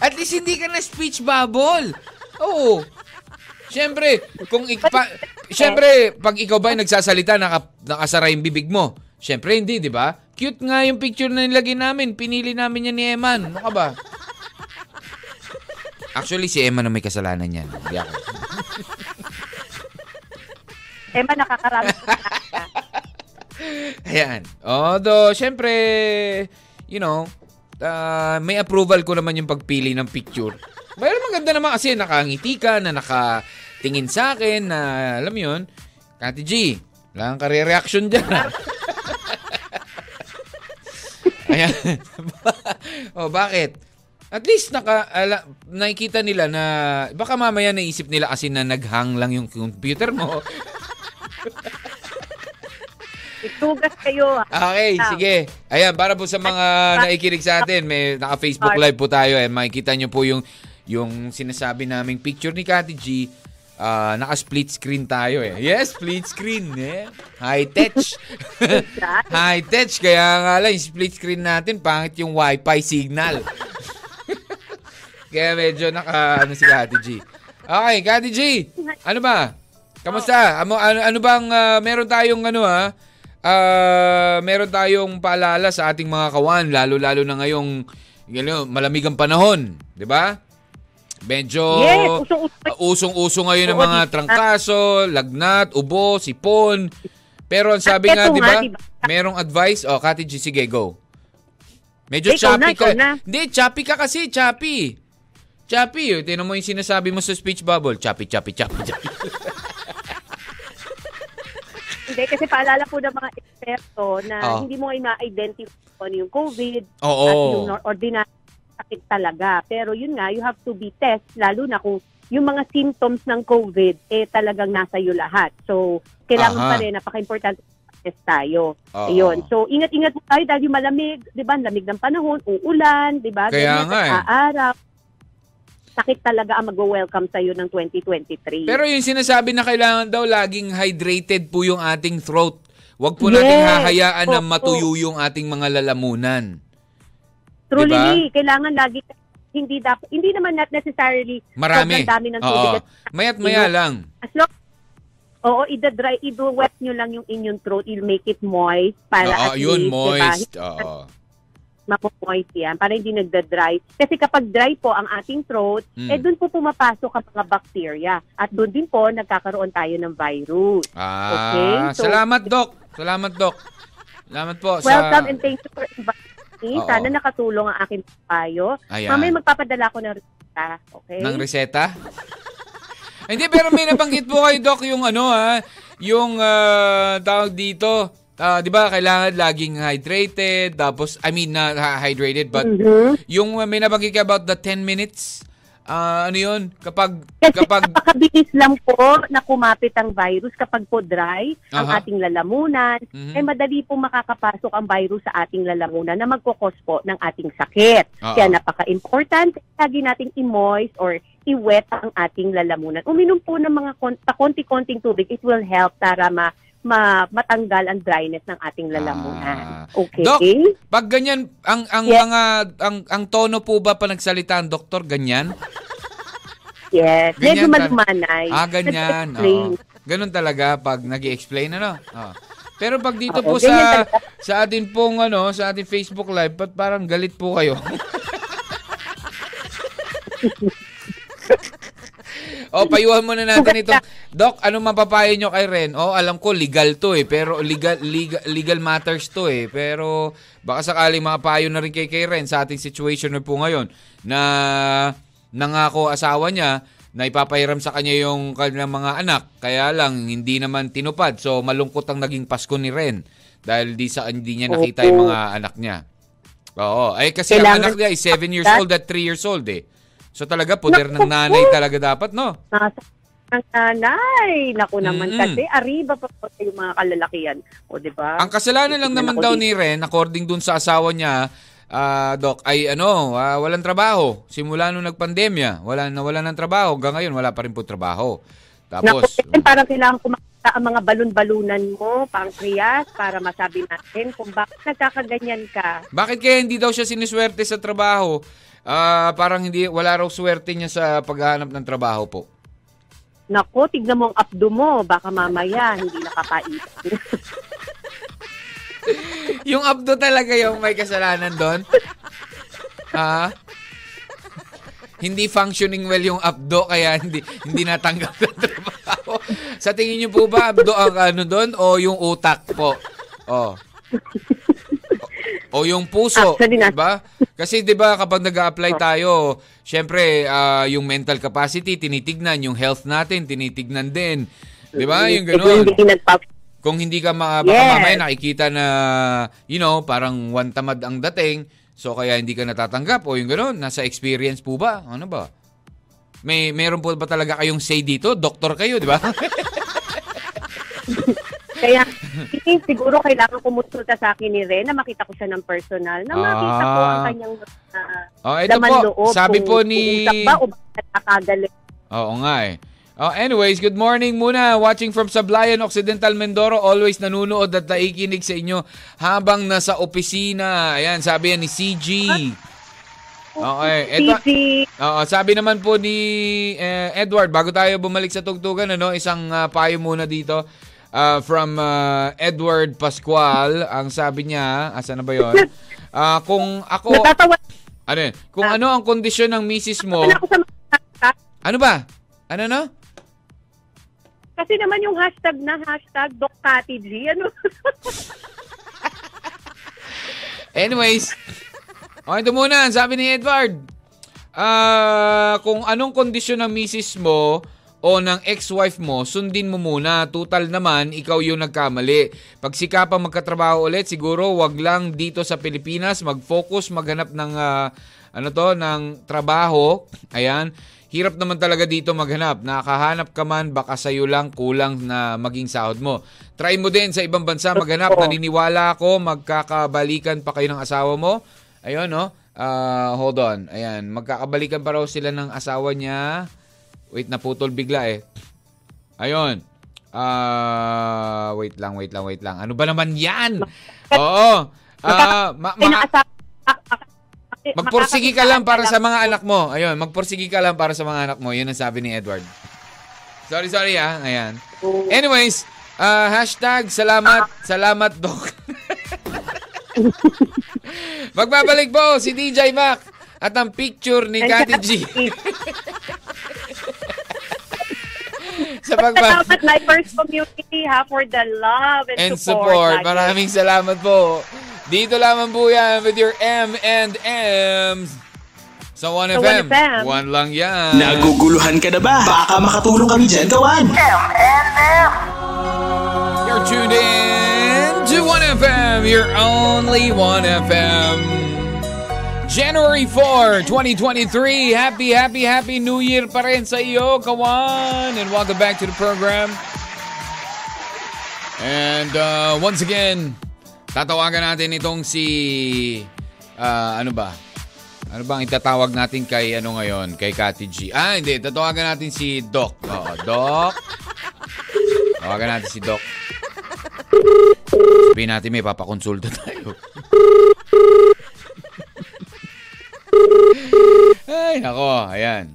[0.00, 1.92] At least hindi ka na speech bubble.
[2.40, 2.84] Oo.
[3.68, 5.08] Siyempre, kung ik- pa,
[5.48, 8.96] siyempre, pag ikaw ba ay nagsasalita, naka, nakasara yung bibig mo.
[9.18, 10.12] Siyempre, hindi, di ba?
[10.34, 12.12] Cute nga yung picture na nilagay namin.
[12.12, 13.48] Pinili namin yan ni Eman.
[13.48, 13.86] Ano ka ba?
[16.14, 17.66] Actually, si Eman na may kasalanan yan.
[17.66, 18.14] Hindi ako.
[21.14, 22.14] Emma, nakakarami ka.
[24.10, 24.42] Ayan.
[24.66, 25.70] Although, syempre,
[26.90, 27.26] you know,
[27.78, 30.58] ah, may approval ko naman yung pagpili ng picture.
[30.94, 34.78] Pero maganda naman kasi nakangiti ka, na nakatingin sa akin, na
[35.22, 35.62] alam mo yun,
[36.18, 36.78] Kati G,
[37.14, 38.26] wala kang kare-reaction dyan.
[41.54, 41.74] Ayan.
[43.18, 43.78] oh, bakit?
[44.34, 46.64] At least naka, ala, nakikita nila na
[47.14, 50.42] baka mamaya naisip nila kasi na naghang lang yung computer mo.
[53.44, 54.72] Itugas kayo, ha?
[54.72, 55.08] Okay, Ah.
[55.14, 55.34] sige.
[55.70, 56.64] Ayan, para po sa mga
[57.04, 59.36] naikinig sa atin, may naka-Facebook Live po tayo.
[59.36, 59.46] Eh.
[59.46, 60.40] Makikita nyo po yung,
[60.88, 63.28] yung sinasabi naming picture ni Kati G.
[63.76, 65.60] Ah, naka-split screen tayo eh.
[65.60, 66.72] Yes, split screen.
[66.78, 67.04] Eh.
[67.36, 67.92] High-tech.
[69.36, 69.90] High-tech.
[70.00, 73.44] Kaya nga lang, split screen natin, pangit yung wifi signal.
[75.34, 77.08] Kaya medyo naka, ano si Kati G.
[77.66, 78.40] Okay, Kati G.
[79.02, 79.50] Ano ba?
[80.06, 80.62] Kamusta?
[80.62, 82.94] Ano, ano, ano bang, ah, meron tayong ano ha?
[83.42, 87.82] Ah, meron tayong paalala sa ating mga kawan, lalo-lalo na ngayong
[88.30, 90.40] gano, malamig ang panahon, 'di ba?
[91.24, 92.08] Medyo Yes,
[92.80, 93.44] usong-uso.
[93.44, 96.88] uh, ngayon ng mga trangkaso, lagnat, ubo, sipon.
[97.48, 98.60] Pero ang sabi nga, 'di ba?
[98.60, 98.80] di ba?
[99.04, 99.84] Merong advice.
[99.84, 100.96] Oh, Kati G, sige, go.
[102.08, 102.92] Medyo choppy ka.
[103.24, 105.03] Hindi, choppy ka kasi, choppy.
[105.64, 106.20] Choppy, oh.
[106.20, 107.96] Tingnan mo yung sinasabi mo sa speech bubble.
[107.96, 109.08] Choppy, choppy, choppy, choppy.
[112.14, 114.62] Hindi, kasi paalala po ng mga eksperto na Oo.
[114.62, 117.26] hindi mo ay ma-identify kung ano yung COVID Oo.
[117.26, 118.34] at yung ordinary
[118.78, 119.64] sakit talaga.
[119.66, 121.98] Pero yun nga, you have to be test, lalo na kung
[122.30, 125.50] yung mga symptoms ng COVID, eh talagang nasa iyo lahat.
[125.66, 126.70] So, kailangan Aha.
[126.70, 127.60] pa rin, napaka-importante
[128.04, 128.76] test tayo.
[128.92, 129.08] Oo.
[129.08, 129.42] Ayun.
[129.48, 131.56] So, ingat-ingat po tayo dahil yung malamig, di ba?
[131.56, 133.48] Lamig ng panahon, uulan, di ba?
[133.48, 134.12] Kaya Ganyan, nga eh.
[134.12, 134.74] Aaraw.
[135.94, 138.66] Sakit talaga ang mag-welcome sa'yo ng 2023.
[138.66, 142.58] Pero yung sinasabi na kailangan daw laging hydrated po yung ating throat.
[142.98, 143.42] Huwag po Yes.
[143.42, 144.46] hahayaan na Oo.
[144.46, 146.58] matuyo yung ating mga lalamunan.
[147.70, 149.02] Truly, kailangan lagi
[149.54, 152.02] hindi dapat hindi naman not necessarily Marami.
[152.02, 152.82] dami ng tubig.
[152.82, 153.14] Oo.
[153.14, 154.10] Mayat maya lang.
[154.18, 154.50] As long
[155.44, 159.60] Oo, ida-dry, i-wet nyo lang yung inyong throat, you'll make it moist para Oo, at
[159.60, 160.50] yun, least, moist.
[160.56, 160.96] Diba, Oo.
[161.84, 163.80] Mapo-moist yan, para hindi nagda-dry.
[163.94, 166.08] Kasi kapag dry po ang ating throat, Mm.
[166.08, 168.14] eh doon po pumapasok ang mga bacteria.
[168.34, 170.84] At doon din po nagkakaroon tayo ng virus.
[170.92, 172.68] Ah, Okay, so- salamat, Doc.
[172.94, 173.54] Salamat, Doc.
[174.24, 174.88] Salamat po sa...
[174.88, 176.72] Welcome and thank you for inviting me.
[176.74, 176.86] Oo.
[176.86, 178.80] Sana nakatulong ang aking payo.
[178.88, 179.10] Ayan.
[179.12, 180.66] Mamaya magpapadala ko ng reseta.
[180.90, 181.18] Okay?
[181.20, 181.84] Ng reseta?
[183.24, 185.60] Hindi, pero may nabanggit po kayo, Doc, yung ano ha,
[185.96, 192.50] yung ah, tawag dito, ah, di ba, kailangan laging hydrated, tapos, I mean, na hydrated,
[192.50, 193.18] but Mhm.
[193.26, 195.46] yung uh, may nabanggit ka about the 10 minutes,
[195.84, 198.96] ah, ano yun, kapag, Kasi kapag, napakabilis lang po
[199.28, 202.00] na kumapit ang virus kapag po dry ang Aha.
[202.00, 203.34] ating lalamunan, Mhm.
[203.36, 208.06] ay madali po makakapasok ang virus sa ating lalamunan na magkukos po ng ating sakit.
[208.18, 208.34] Oo.
[208.34, 213.04] Kaya napaka-important, lagi nating i-moist or i-wet ang ating lalamunan.
[213.04, 216.48] Uminom po ng mga kon- konti-konting tubig, it will help para ma,
[216.84, 218.94] ma- matanggal ang dryness ng ating Ah.
[218.94, 219.64] lalamunan.
[219.90, 220.22] Okay?
[220.22, 220.40] Doc,
[220.86, 222.20] pag ganyan, ang, ang Yes.
[222.20, 222.40] mga,
[222.78, 225.56] ang, ang tono po ba pa nagsalita ang doktor, ganyan?
[226.92, 227.32] yes.
[227.40, 228.46] Ganyan Medyo malumanay.
[228.52, 229.32] Ah, ganyan.
[229.34, 229.66] Nag-explain.
[229.74, 229.92] Oo.
[230.04, 231.96] Ganun talaga pag nag explain ano?
[231.96, 232.32] Oo.
[232.76, 234.04] Pero pag dito Oo, po sa
[234.36, 237.80] sa atin pong ano, sa ating Facebook Live, pat parang galit po kayo.
[242.70, 243.92] o, payuhan muna natin ito.
[244.34, 245.90] Doc, ano mapapayo nyo kay Ren?
[245.94, 249.66] Oh, alam ko legal to eh, pero legal legal, legal matters to eh.
[249.66, 253.86] Pero baka sakaling mapapayo na rin kay kay Ren sa ating situation na po ngayon
[254.22, 254.40] na
[255.54, 256.82] nangako asawa niya
[257.14, 259.42] na ipapahiram sa kanya yung kanilang mga anak.
[259.62, 261.38] Kaya lang, hindi naman tinupad.
[261.38, 263.22] So, malungkot ang naging Pasko ni Ren.
[263.62, 266.02] Dahil di sa hindi niya nakita yung mga anak niya.
[266.74, 267.14] Oo.
[267.14, 269.86] Ay, kasi ang Kailangan- anak niya is 7 years old at 3 years old eh.
[270.34, 272.58] So, talaga, poder ng nanay talaga dapat, no?
[272.74, 272.98] Nasa
[273.54, 274.74] ng nanay.
[274.74, 275.40] Naku naman Mm-mm.
[275.40, 277.58] kasi, arriba pa po yung mga kalalakihan.
[277.86, 278.42] O, di ba?
[278.42, 281.46] Ang kasalanan lang naman daw ni Ren, according dun sa asawa niya,
[281.86, 284.42] ah, Doc, ay ano, ah, walang trabaho.
[284.50, 286.98] Simula nung nagpandemya, wala na wala ng trabaho.
[286.98, 288.42] Hanggang ngayon, wala pa rin po trabaho.
[288.90, 294.50] Naku, Tapos, eh, parang kailangan kumakita ang mga balon-balunan mo, pancreas, para masabi natin kung
[294.50, 296.02] bakit nagkakaganyan ka.
[296.10, 298.42] bakit kaya hindi daw siya siniswerte sa trabaho?
[298.84, 302.40] Ah, parang hindi wala raw swerte niya sa paghahanap ng trabaho po.
[303.48, 305.00] Naku, tignan mo ang abdo mo.
[305.04, 306.92] Baka mamaya, hindi nakakaisip.
[309.72, 311.80] yung abdo talaga yung may kasalanan doon.
[313.16, 313.52] Ha?
[315.24, 319.40] hindi functioning well yung abdo kaya hindi hindi natanggap ng trabaho.
[319.80, 322.92] Sa tingin niyo po ba abdo ang ano doon o yung utak po?
[323.48, 323.72] Oh.
[325.74, 327.18] O yung puso, Actually, 'di ba?
[327.58, 333.42] Kasi 'di ba kapag nag-apply tayo, syempre ah, yung mental capacity tinitignan, yung health natin
[333.42, 334.46] tinitignan din.
[334.94, 335.26] 'Di ba?
[335.26, 335.86] Yung Eh, kung ganoon.
[336.78, 337.90] Kung hindi ka ma- baka Yes.
[337.90, 338.84] mamaya nakikita na,
[339.66, 341.64] you know, parang one tamad ang dating,
[341.96, 345.00] so kaya hindi ka natatanggap o yung gano'n, nasa experience po ba?
[345.02, 345.48] Ano ba?
[346.44, 348.36] May meron po ba talaga kayong say dito?
[348.36, 349.16] Doktor kayo, di ba?
[351.84, 352.02] Kaya,
[352.88, 356.82] siguro kailangan kumonsulta sa akin ni Ren na makita ko siya ng personal, na makita
[356.82, 357.24] ko ang Ah.
[357.28, 359.32] kanyang uh, oh, ito laman po, loob.
[359.36, 360.66] sabi kung po ni uusap ba o.
[362.14, 362.74] Oo nga eh.
[363.14, 364.74] Oh, anyways, good morning muna.
[364.74, 366.80] Watching from Sablayan, Occidental Mindoro.
[366.80, 368.82] Always nanunood at naikinig sa inyo
[369.22, 370.98] habang nasa opisina.
[370.98, 372.08] Ayan, sabi yan ni CG.
[373.54, 374.00] Okay.
[374.18, 374.34] Ito.
[374.98, 376.16] Oo, sabi naman po ni
[376.74, 380.66] eh, Edward, bago tayo bumalik sa tugtugan, ano, isang ah, payo muna dito
[381.14, 383.86] ah, from ah, Edward Pascual.
[383.86, 385.54] Ang sabi niya, asa na ba yon?
[386.14, 387.58] Ah, kung ako, Natatawa
[388.06, 388.34] ano yun?
[388.54, 390.30] Kung ano ang kondisyon ng misis mo,
[391.58, 392.06] ano ba?
[392.46, 392.86] Ano no?
[394.54, 397.50] Kasi naman yung hashtag na hashtag DocKatiG, ano?
[400.86, 401.34] Anyways,
[402.22, 402.86] okay, ito muna.
[402.94, 403.82] Sabi ni Edward,
[404.54, 407.58] ah, kung anong kondisyon ng misis mo
[408.04, 410.28] o ng ex-wife mo, sundin mo muna.
[410.28, 412.28] Total naman, ikaw yung nagkamali.
[412.60, 417.88] Pag sikapang magkatrabaho ulit, siguro wag lang dito sa Pilipinas, mag-focus, maghanap ng, ah,
[418.36, 420.04] ano to, ng trabaho.
[420.36, 420.76] Ayan.
[421.08, 422.60] Hirap naman talaga dito maghanap.
[422.60, 426.20] Nakahanap ka man, baka sa'yo lang kulang na maging sahod mo.
[426.60, 428.20] Try mo din sa ibang bansa maghanap.
[428.20, 431.40] Naniniwala ako, magkakabalikan pa kayo ng asawa mo.
[431.80, 432.36] Ayun, no?
[432.52, 433.72] Ah, hold on.
[433.72, 436.52] Ayan, magkakabalikan pa raw sila ng asawa niya.
[437.14, 438.26] Wait, naputol bigla eh.
[439.16, 439.62] Ayun.
[440.10, 442.58] Ah, wait lang, wait lang, wait lang.
[442.58, 443.62] Ano ba naman 'yan?
[444.14, 444.70] Oo.
[444.98, 446.06] Ah, ma- Ay, ma-
[447.64, 449.72] eh, Magpursigi ka lang para sa mga anak mo.
[449.72, 451.54] Ayun, magpursigi ka lang para sa mga anak mo.
[451.54, 452.44] Yun ang sabi ni Edward.
[453.48, 454.20] Sorry, sorry ah.
[454.20, 454.58] Ayan.
[455.08, 455.64] Anyways,
[455.96, 458.52] ah, hashtag salamat, salamat Doc.
[461.38, 463.00] Magbabalik po si DJ Mac
[463.40, 464.88] at ang picture ni Kati G.
[468.94, 469.22] sa Palakpak.
[469.26, 473.02] Salamat Lifers Community ha for the love and, and support.
[473.02, 473.06] lagi.
[473.06, 474.46] Maraming salamat po.
[474.86, 477.18] Dito lamang po yan with your M and
[477.98, 478.14] M's.
[478.94, 479.42] Sa 1FM.
[479.42, 480.00] Sa 1FM.
[480.06, 480.94] One lang yan.
[480.94, 482.22] Naguguluhan ka na ba?
[482.22, 483.90] Baka makatulong kami dyan, kawan.
[483.90, 485.10] M&M.
[486.46, 491.43] You're tuned in to 1FM, your only 1FM.
[492.54, 494.78] January 4, 2023.
[494.78, 498.14] Happy, happy, happy New Year pa rin sa iyo, kawan.
[498.14, 499.50] And welcome back to the program.
[501.58, 503.34] And uh, once again,
[503.90, 505.26] tatawagan natin itong si...
[506.54, 507.34] ah, ano ba?
[508.14, 510.14] Ano bang itatawag natin kay ano ngayon?
[510.14, 510.94] Kay Kati G.
[510.94, 511.42] Ah, hindi.
[511.42, 512.78] Tatawagan natin si Doc.
[512.86, 513.74] Oo, Doc.
[515.18, 515.98] Tawagan natin si Doc.
[518.14, 519.74] Sabihin natin may papakonsulta tayo.
[524.28, 525.10] Ay, nako.
[525.10, 525.54] Ayan.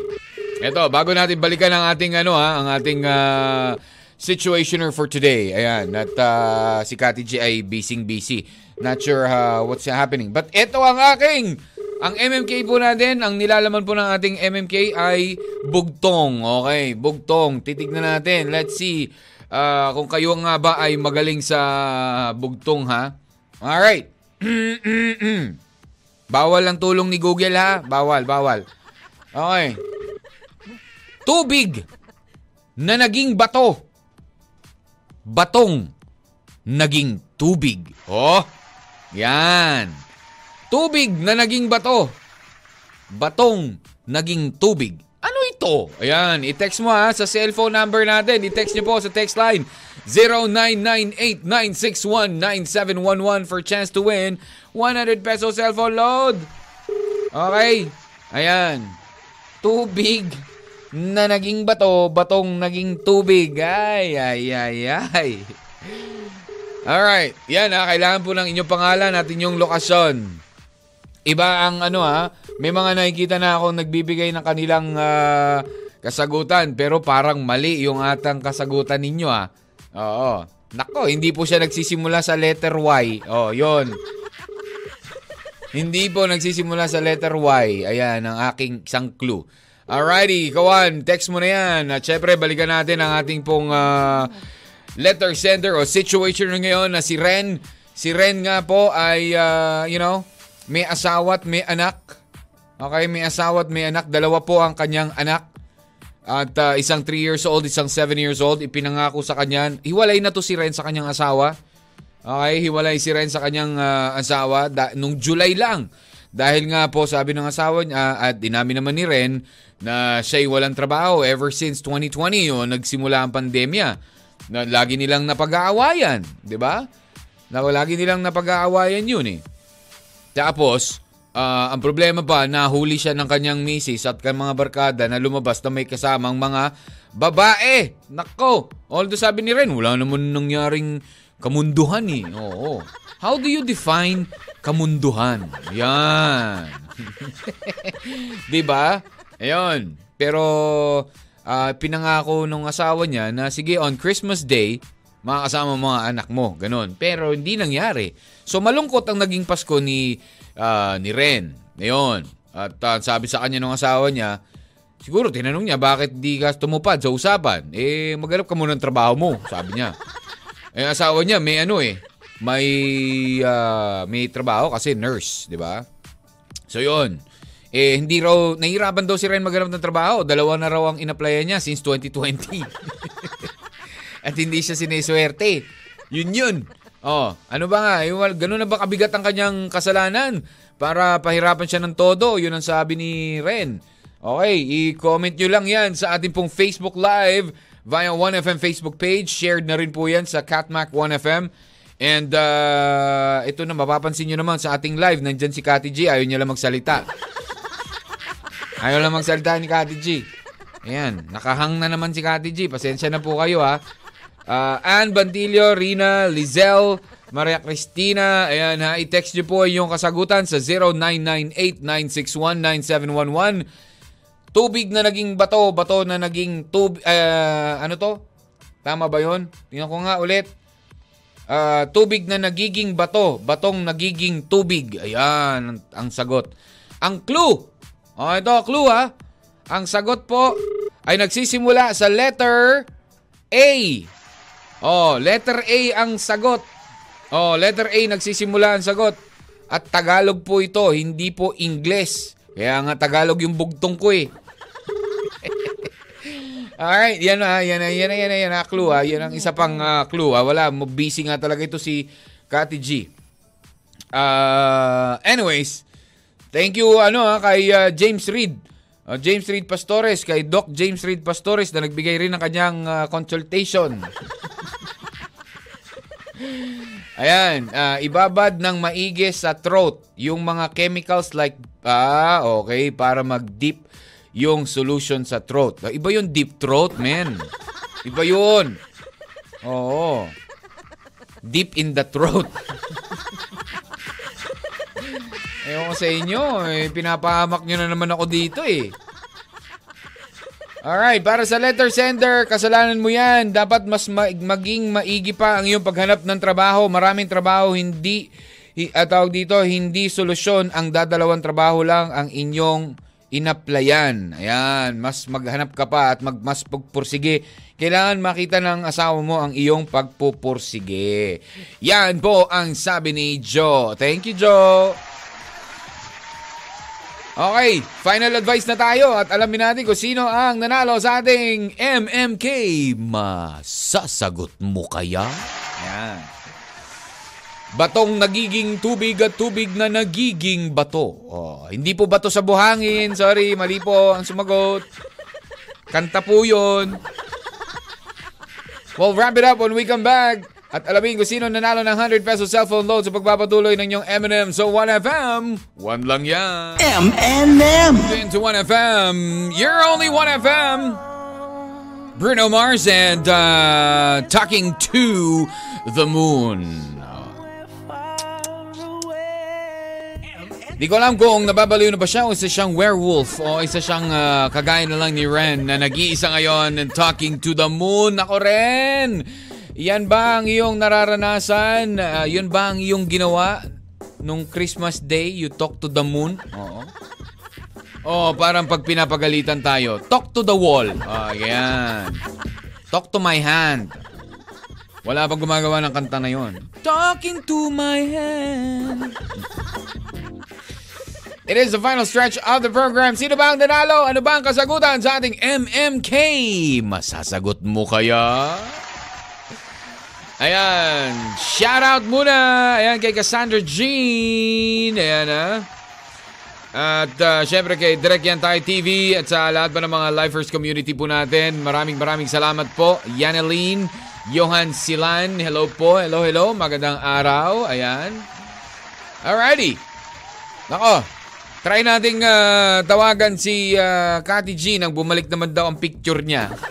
[0.63, 3.75] Ito, bago natin balikan ang ating ano ha, ang ating ah,
[4.15, 5.51] situationer for today.
[5.51, 8.47] Ayan, at ah, si Kati G ay busy-busy.
[8.79, 10.31] Not sure ah, what's happening.
[10.31, 11.59] But ito ang aking
[12.01, 15.37] ang MMK po natin, ang nilalaman po ng ating MMK ay
[15.69, 16.41] bugtong.
[16.41, 17.61] Okay, bugtong.
[17.61, 18.49] Titignan natin.
[18.49, 19.13] Let's see
[19.53, 21.59] ah, kung kayo nga ba ay magaling sa
[22.33, 23.13] bugtong ha.
[23.61, 24.09] Alright.
[26.33, 27.85] bawal ang tulong ni Google ha.
[27.85, 28.65] Bawal, bawal.
[29.29, 29.77] Okay.
[31.21, 31.85] Tubig
[32.73, 33.77] na naging bato.
[35.21, 35.85] Batong
[36.65, 37.93] naging tubig.
[38.09, 38.41] Oh,
[39.13, 40.10] yan.
[40.71, 42.07] Tubig na naging bato.
[43.11, 43.75] Batong
[44.07, 44.95] naging tubig.
[45.19, 45.91] Ano ito?
[45.99, 48.39] Ayan, i-text mo ha sa cellphone number natin.
[48.41, 49.67] I-text nyo po sa text line
[51.45, 54.39] 0998-961-9711 for chance to win
[54.73, 56.39] 100 peso cellphone load.
[57.29, 57.91] Okay.
[58.31, 58.87] Ayan.
[59.59, 60.25] Tubig
[60.95, 63.59] na naging bato, batong naging tubig.
[63.61, 65.31] Ay, ay, ay, ay.
[66.81, 70.40] Alright, yan ha, kailangan po ng inyong pangalan at inyong lokasyon.
[71.21, 75.61] Iba ang ano ha, may mga nakikita na ako nagbibigay ng kanilang ah,
[76.01, 79.53] kasagutan pero parang mali yung atang kasagutan ninyo ha.
[79.95, 80.61] Oo.
[80.71, 83.27] Nako, hindi po siya nagsisimula sa letter Y.
[83.27, 83.91] Oh, yon.
[85.71, 87.85] Hindi po nagsisimula sa letter Y.
[87.85, 89.43] Ayan, ang aking isang clue.
[89.91, 91.83] Alrighty, kawan, text mo na yan.
[91.91, 94.31] At syempre, balikan natin ang ating pong ah,
[94.95, 97.59] letter sender o situation ngayon na si Ren.
[97.91, 100.23] Si Ren nga po ay, ah, you know,
[100.67, 101.97] may asawa at may anak.
[102.81, 104.09] Okay, may asawa at may anak.
[104.09, 105.49] Dalawa po ang kanyang anak.
[106.21, 108.61] At ah, isang 3 years old, isang 7 years old.
[108.61, 109.73] Ipinangako sa kanya.
[109.81, 111.57] Hiwalay na to si Ren sa kanyang asawa.
[112.21, 115.89] Okay, hiwalay si Ren sa kanyang ah, asawa da- nung July lang.
[116.31, 119.43] Dahil nga po sabi ng asawa niya at dinami naman ni Ren
[119.83, 123.99] na siya'y walang trabaho ever since 2020 o nagsimula ang pandemya.
[124.47, 126.87] Na lagi nilang napag-aawayan, 'di ba?
[127.51, 129.39] Na lagi nilang napag-aawayan 'yun eh.
[130.31, 131.03] Tapos,
[131.35, 135.59] ah, ang problema pa, nahuli siya ng kanyang misis at kang mga barkada na lumabas
[135.63, 136.75] na may kasamang mga
[137.15, 137.95] babae.
[138.11, 138.71] Nako!
[138.87, 141.03] Although sabi ni Ren, wala naman nangyaring
[141.41, 142.23] kamunduhan eh.
[142.31, 142.79] Oo.
[143.21, 144.29] How do you define
[144.65, 145.49] kamunduhan?
[145.73, 146.69] Yan.
[148.49, 149.01] 'Di ba?
[149.41, 149.97] Ayun.
[150.17, 150.43] Pero
[151.45, 154.81] ah, pinangako nung asawa niya na sige on Christmas Day
[155.21, 156.97] makakasama mga anak mo, ganun.
[156.97, 158.13] Pero hindi nangyari.
[158.45, 160.17] So malungkot ang naging Pasko ni
[160.57, 161.53] ah, ni Ren.
[161.77, 162.25] Ayun.
[162.51, 164.41] At ah, sabi sa kanya ng asawa niya,
[165.01, 167.69] siguro tinanong niya bakit di ka tumupad sa usapan.
[167.71, 169.93] Eh maghanap ka muna ng trabaho mo, sabi niya.
[170.71, 171.99] Eh asawa niya may ano eh,
[172.39, 172.63] may
[173.43, 175.83] ah, may trabaho kasi nurse, 'di ba?
[176.63, 177.19] So 'yun.
[177.75, 180.23] Eh hindi raw nahirapan daw si Ren maghanap ng trabaho.
[180.23, 182.63] Dalawa na raw ang inapplyan niya since 2020.
[184.21, 185.65] At hindi siya sineswerte.
[186.13, 186.55] Yun yun.
[187.01, 187.95] Oh, ano ba nga?
[188.05, 190.45] Yung, ganun na ba kabigat ang kanyang kasalanan
[190.77, 192.37] para pahirapan siya ng todo?
[192.37, 193.11] Yun ang sabi ni
[193.41, 193.81] Ren.
[194.21, 197.49] Okay, i-comment nyo lang yan sa ating pong Facebook Live
[197.81, 199.33] via 1FM Facebook page.
[199.33, 201.49] Shared na rin po yan sa Catmac 1FM.
[202.01, 206.25] And uh, ito na, mapapansin nyo naman sa ating live, nandyan si Kati G, ayaw
[206.25, 207.05] niya lang magsalita.
[208.81, 210.25] Ayaw lang magsalita ni Kati G.
[210.89, 212.65] Ayan, nakahang na naman si Kati G.
[212.65, 213.77] Pasensya na po kayo ha.
[214.51, 216.99] Uh, Ann Bantillo, Rina, Lizelle,
[217.31, 220.59] Maria Cristina, ayan ha, i-text nyo po yung kasagutan sa
[221.79, 223.63] 0998-961-9711.
[224.51, 228.19] Tubig na naging bato, bato na naging tub, uh, ano to?
[228.83, 229.47] Tama ba yon?
[229.71, 230.51] Tingnan ko nga ulit.
[231.47, 234.99] Uh, tubig na nagiging bato, batong nagiging tubig.
[234.99, 236.51] Ayan, ang, sagot.
[236.99, 237.71] Ang clue.
[238.19, 239.15] Oh, ito, clue ha.
[239.71, 240.59] Ang sagot po
[241.07, 242.83] ay nagsisimula sa letter
[243.47, 243.67] A.
[244.81, 246.65] Oh, letter A ang sagot.
[247.29, 249.13] Oh, letter A nagsisimula ang sagot.
[249.71, 252.35] At Tagalog po ito, hindi po Ingles.
[252.57, 254.27] Kaya nga Tagalog yung bugtong ko eh.
[256.81, 259.05] Alright, yan na, yan na, yan na, yan na, yan na, clue ha.
[259.05, 260.43] Yan ang isa pang ah, clue ha.
[260.43, 262.09] Wala, busy nga talaga ito si
[262.49, 263.07] Kati G.
[264.11, 265.87] Uh, anyways,
[266.51, 268.59] thank you ano ha, kay ah, James Reed.
[269.11, 273.11] Uh, James Reed Pastores, kay Doc James Reed Pastores na nagbigay rin ng kanyang ah,
[273.11, 273.99] consultation.
[277.19, 283.83] Ayan, ah, ibabad ng maigi sa throat yung mga chemicals like, ah, okay, para mag-deep
[284.31, 285.83] yung solution sa throat.
[285.91, 287.35] Iba yung deep throat, man.
[288.07, 288.79] Iba yun.
[289.67, 290.23] Oo.
[291.43, 292.47] Deep in the throat.
[295.69, 298.89] Ewan ko sa inyo, eh, pinapahamak nyo na naman ako dito eh.
[300.81, 303.53] Alright, para sa letter sender, kasalanan mo yan.
[303.53, 306.89] Dapat mas ma- maging maigi pa ang iyong paghanap ng trabaho.
[306.89, 308.33] Maraming trabaho, hindi,
[308.73, 310.73] hi, at tawag dito, hindi solusyon.
[310.73, 312.97] Ang dadalawang trabaho lang ang inyong
[313.31, 314.35] inaplayan.
[314.35, 317.41] Ayan, mas maghanap ka pa at mag, mas pagpursige.
[317.79, 321.41] Kailangan makita ng asawa mo ang iyong pagpupursige.
[321.81, 323.97] Yan po ang sabi ni Joe.
[323.97, 324.93] Thank you, Joe.
[327.31, 332.45] Okay, final advice na tayo at alamin natin kung sino ang nanalo sa ating MMK.
[332.99, 335.25] Masasagot mo kaya?
[335.87, 336.40] Yan.
[337.71, 341.15] Batong nagiging tubig at tubig na nagiging bato.
[341.31, 343.15] Oh, hindi po bato sa buhangin.
[343.15, 344.83] Sorry, mali po ang sumagot.
[345.87, 346.99] Kanta po yun.
[348.99, 350.43] We'll wrap it up when we come back.
[350.71, 354.47] At alamin kung sino nanalo ng 100 peso cellphone load sa pagpapatuloy ng inyong M&M
[354.55, 355.59] sa 1FM.
[355.79, 356.79] One lang yan.
[356.79, 357.93] M&M.
[358.15, 359.15] Into 1FM.
[359.55, 360.95] You're only 1FM.
[362.19, 365.47] Bruno Mars and uh, Talking to
[365.95, 366.90] the Moon.
[370.81, 374.09] Di ko alam kung nababaliw na ba siya o isa siyang werewolf o isa siyang
[374.09, 378.17] ah, kagaya na lang ni Ren na nag-iisa ngayon and talking to the moon.
[378.17, 379.21] Ako Ren!
[379.77, 382.01] Yan ba ang iyong nararanasan?
[382.01, 383.61] Ah, yun ba ang iyong ginawa
[384.25, 385.29] nung Christmas Day?
[385.29, 386.41] You talk to the moon?
[386.57, 386.81] Oo.
[388.01, 390.89] Oh, parang pag pinapagalitan tayo, talk to the wall.
[390.89, 392.09] Oh, yan.
[392.89, 393.93] Talk to my hand.
[395.01, 396.61] Wala pang gumagawa ng kanta na yon.
[396.85, 399.17] Talking to my hand.
[401.49, 403.17] It is the final stretch of the program.
[403.17, 404.05] Sino ba ang nanalo?
[404.05, 406.13] Ano ba ang kasagutan sa ating MMK?
[406.85, 408.55] Masasagot mo kaya?
[410.37, 411.11] Ayan.
[411.37, 412.33] Shout out muna.
[412.77, 414.95] Ayan kay Cassandra Jean.
[414.95, 415.65] Ayan ah.
[416.71, 420.47] At uh, syempre kay Direk Yan Tayo TV at sa lahat pa ng mga lifers
[420.47, 421.59] community po natin.
[421.59, 422.95] Maraming maraming salamat po.
[423.19, 423.91] Yaneline,
[424.29, 425.97] Johan Silan, hello po.
[425.97, 426.53] Hello, hello.
[426.53, 427.65] Magandang araw.
[427.65, 428.13] Ayan.
[429.25, 429.73] Alrighty.
[430.69, 431.01] Nako,
[431.65, 436.53] try nating ah, tawagan si uh, Kati G nang bumalik naman daw ang picture niya.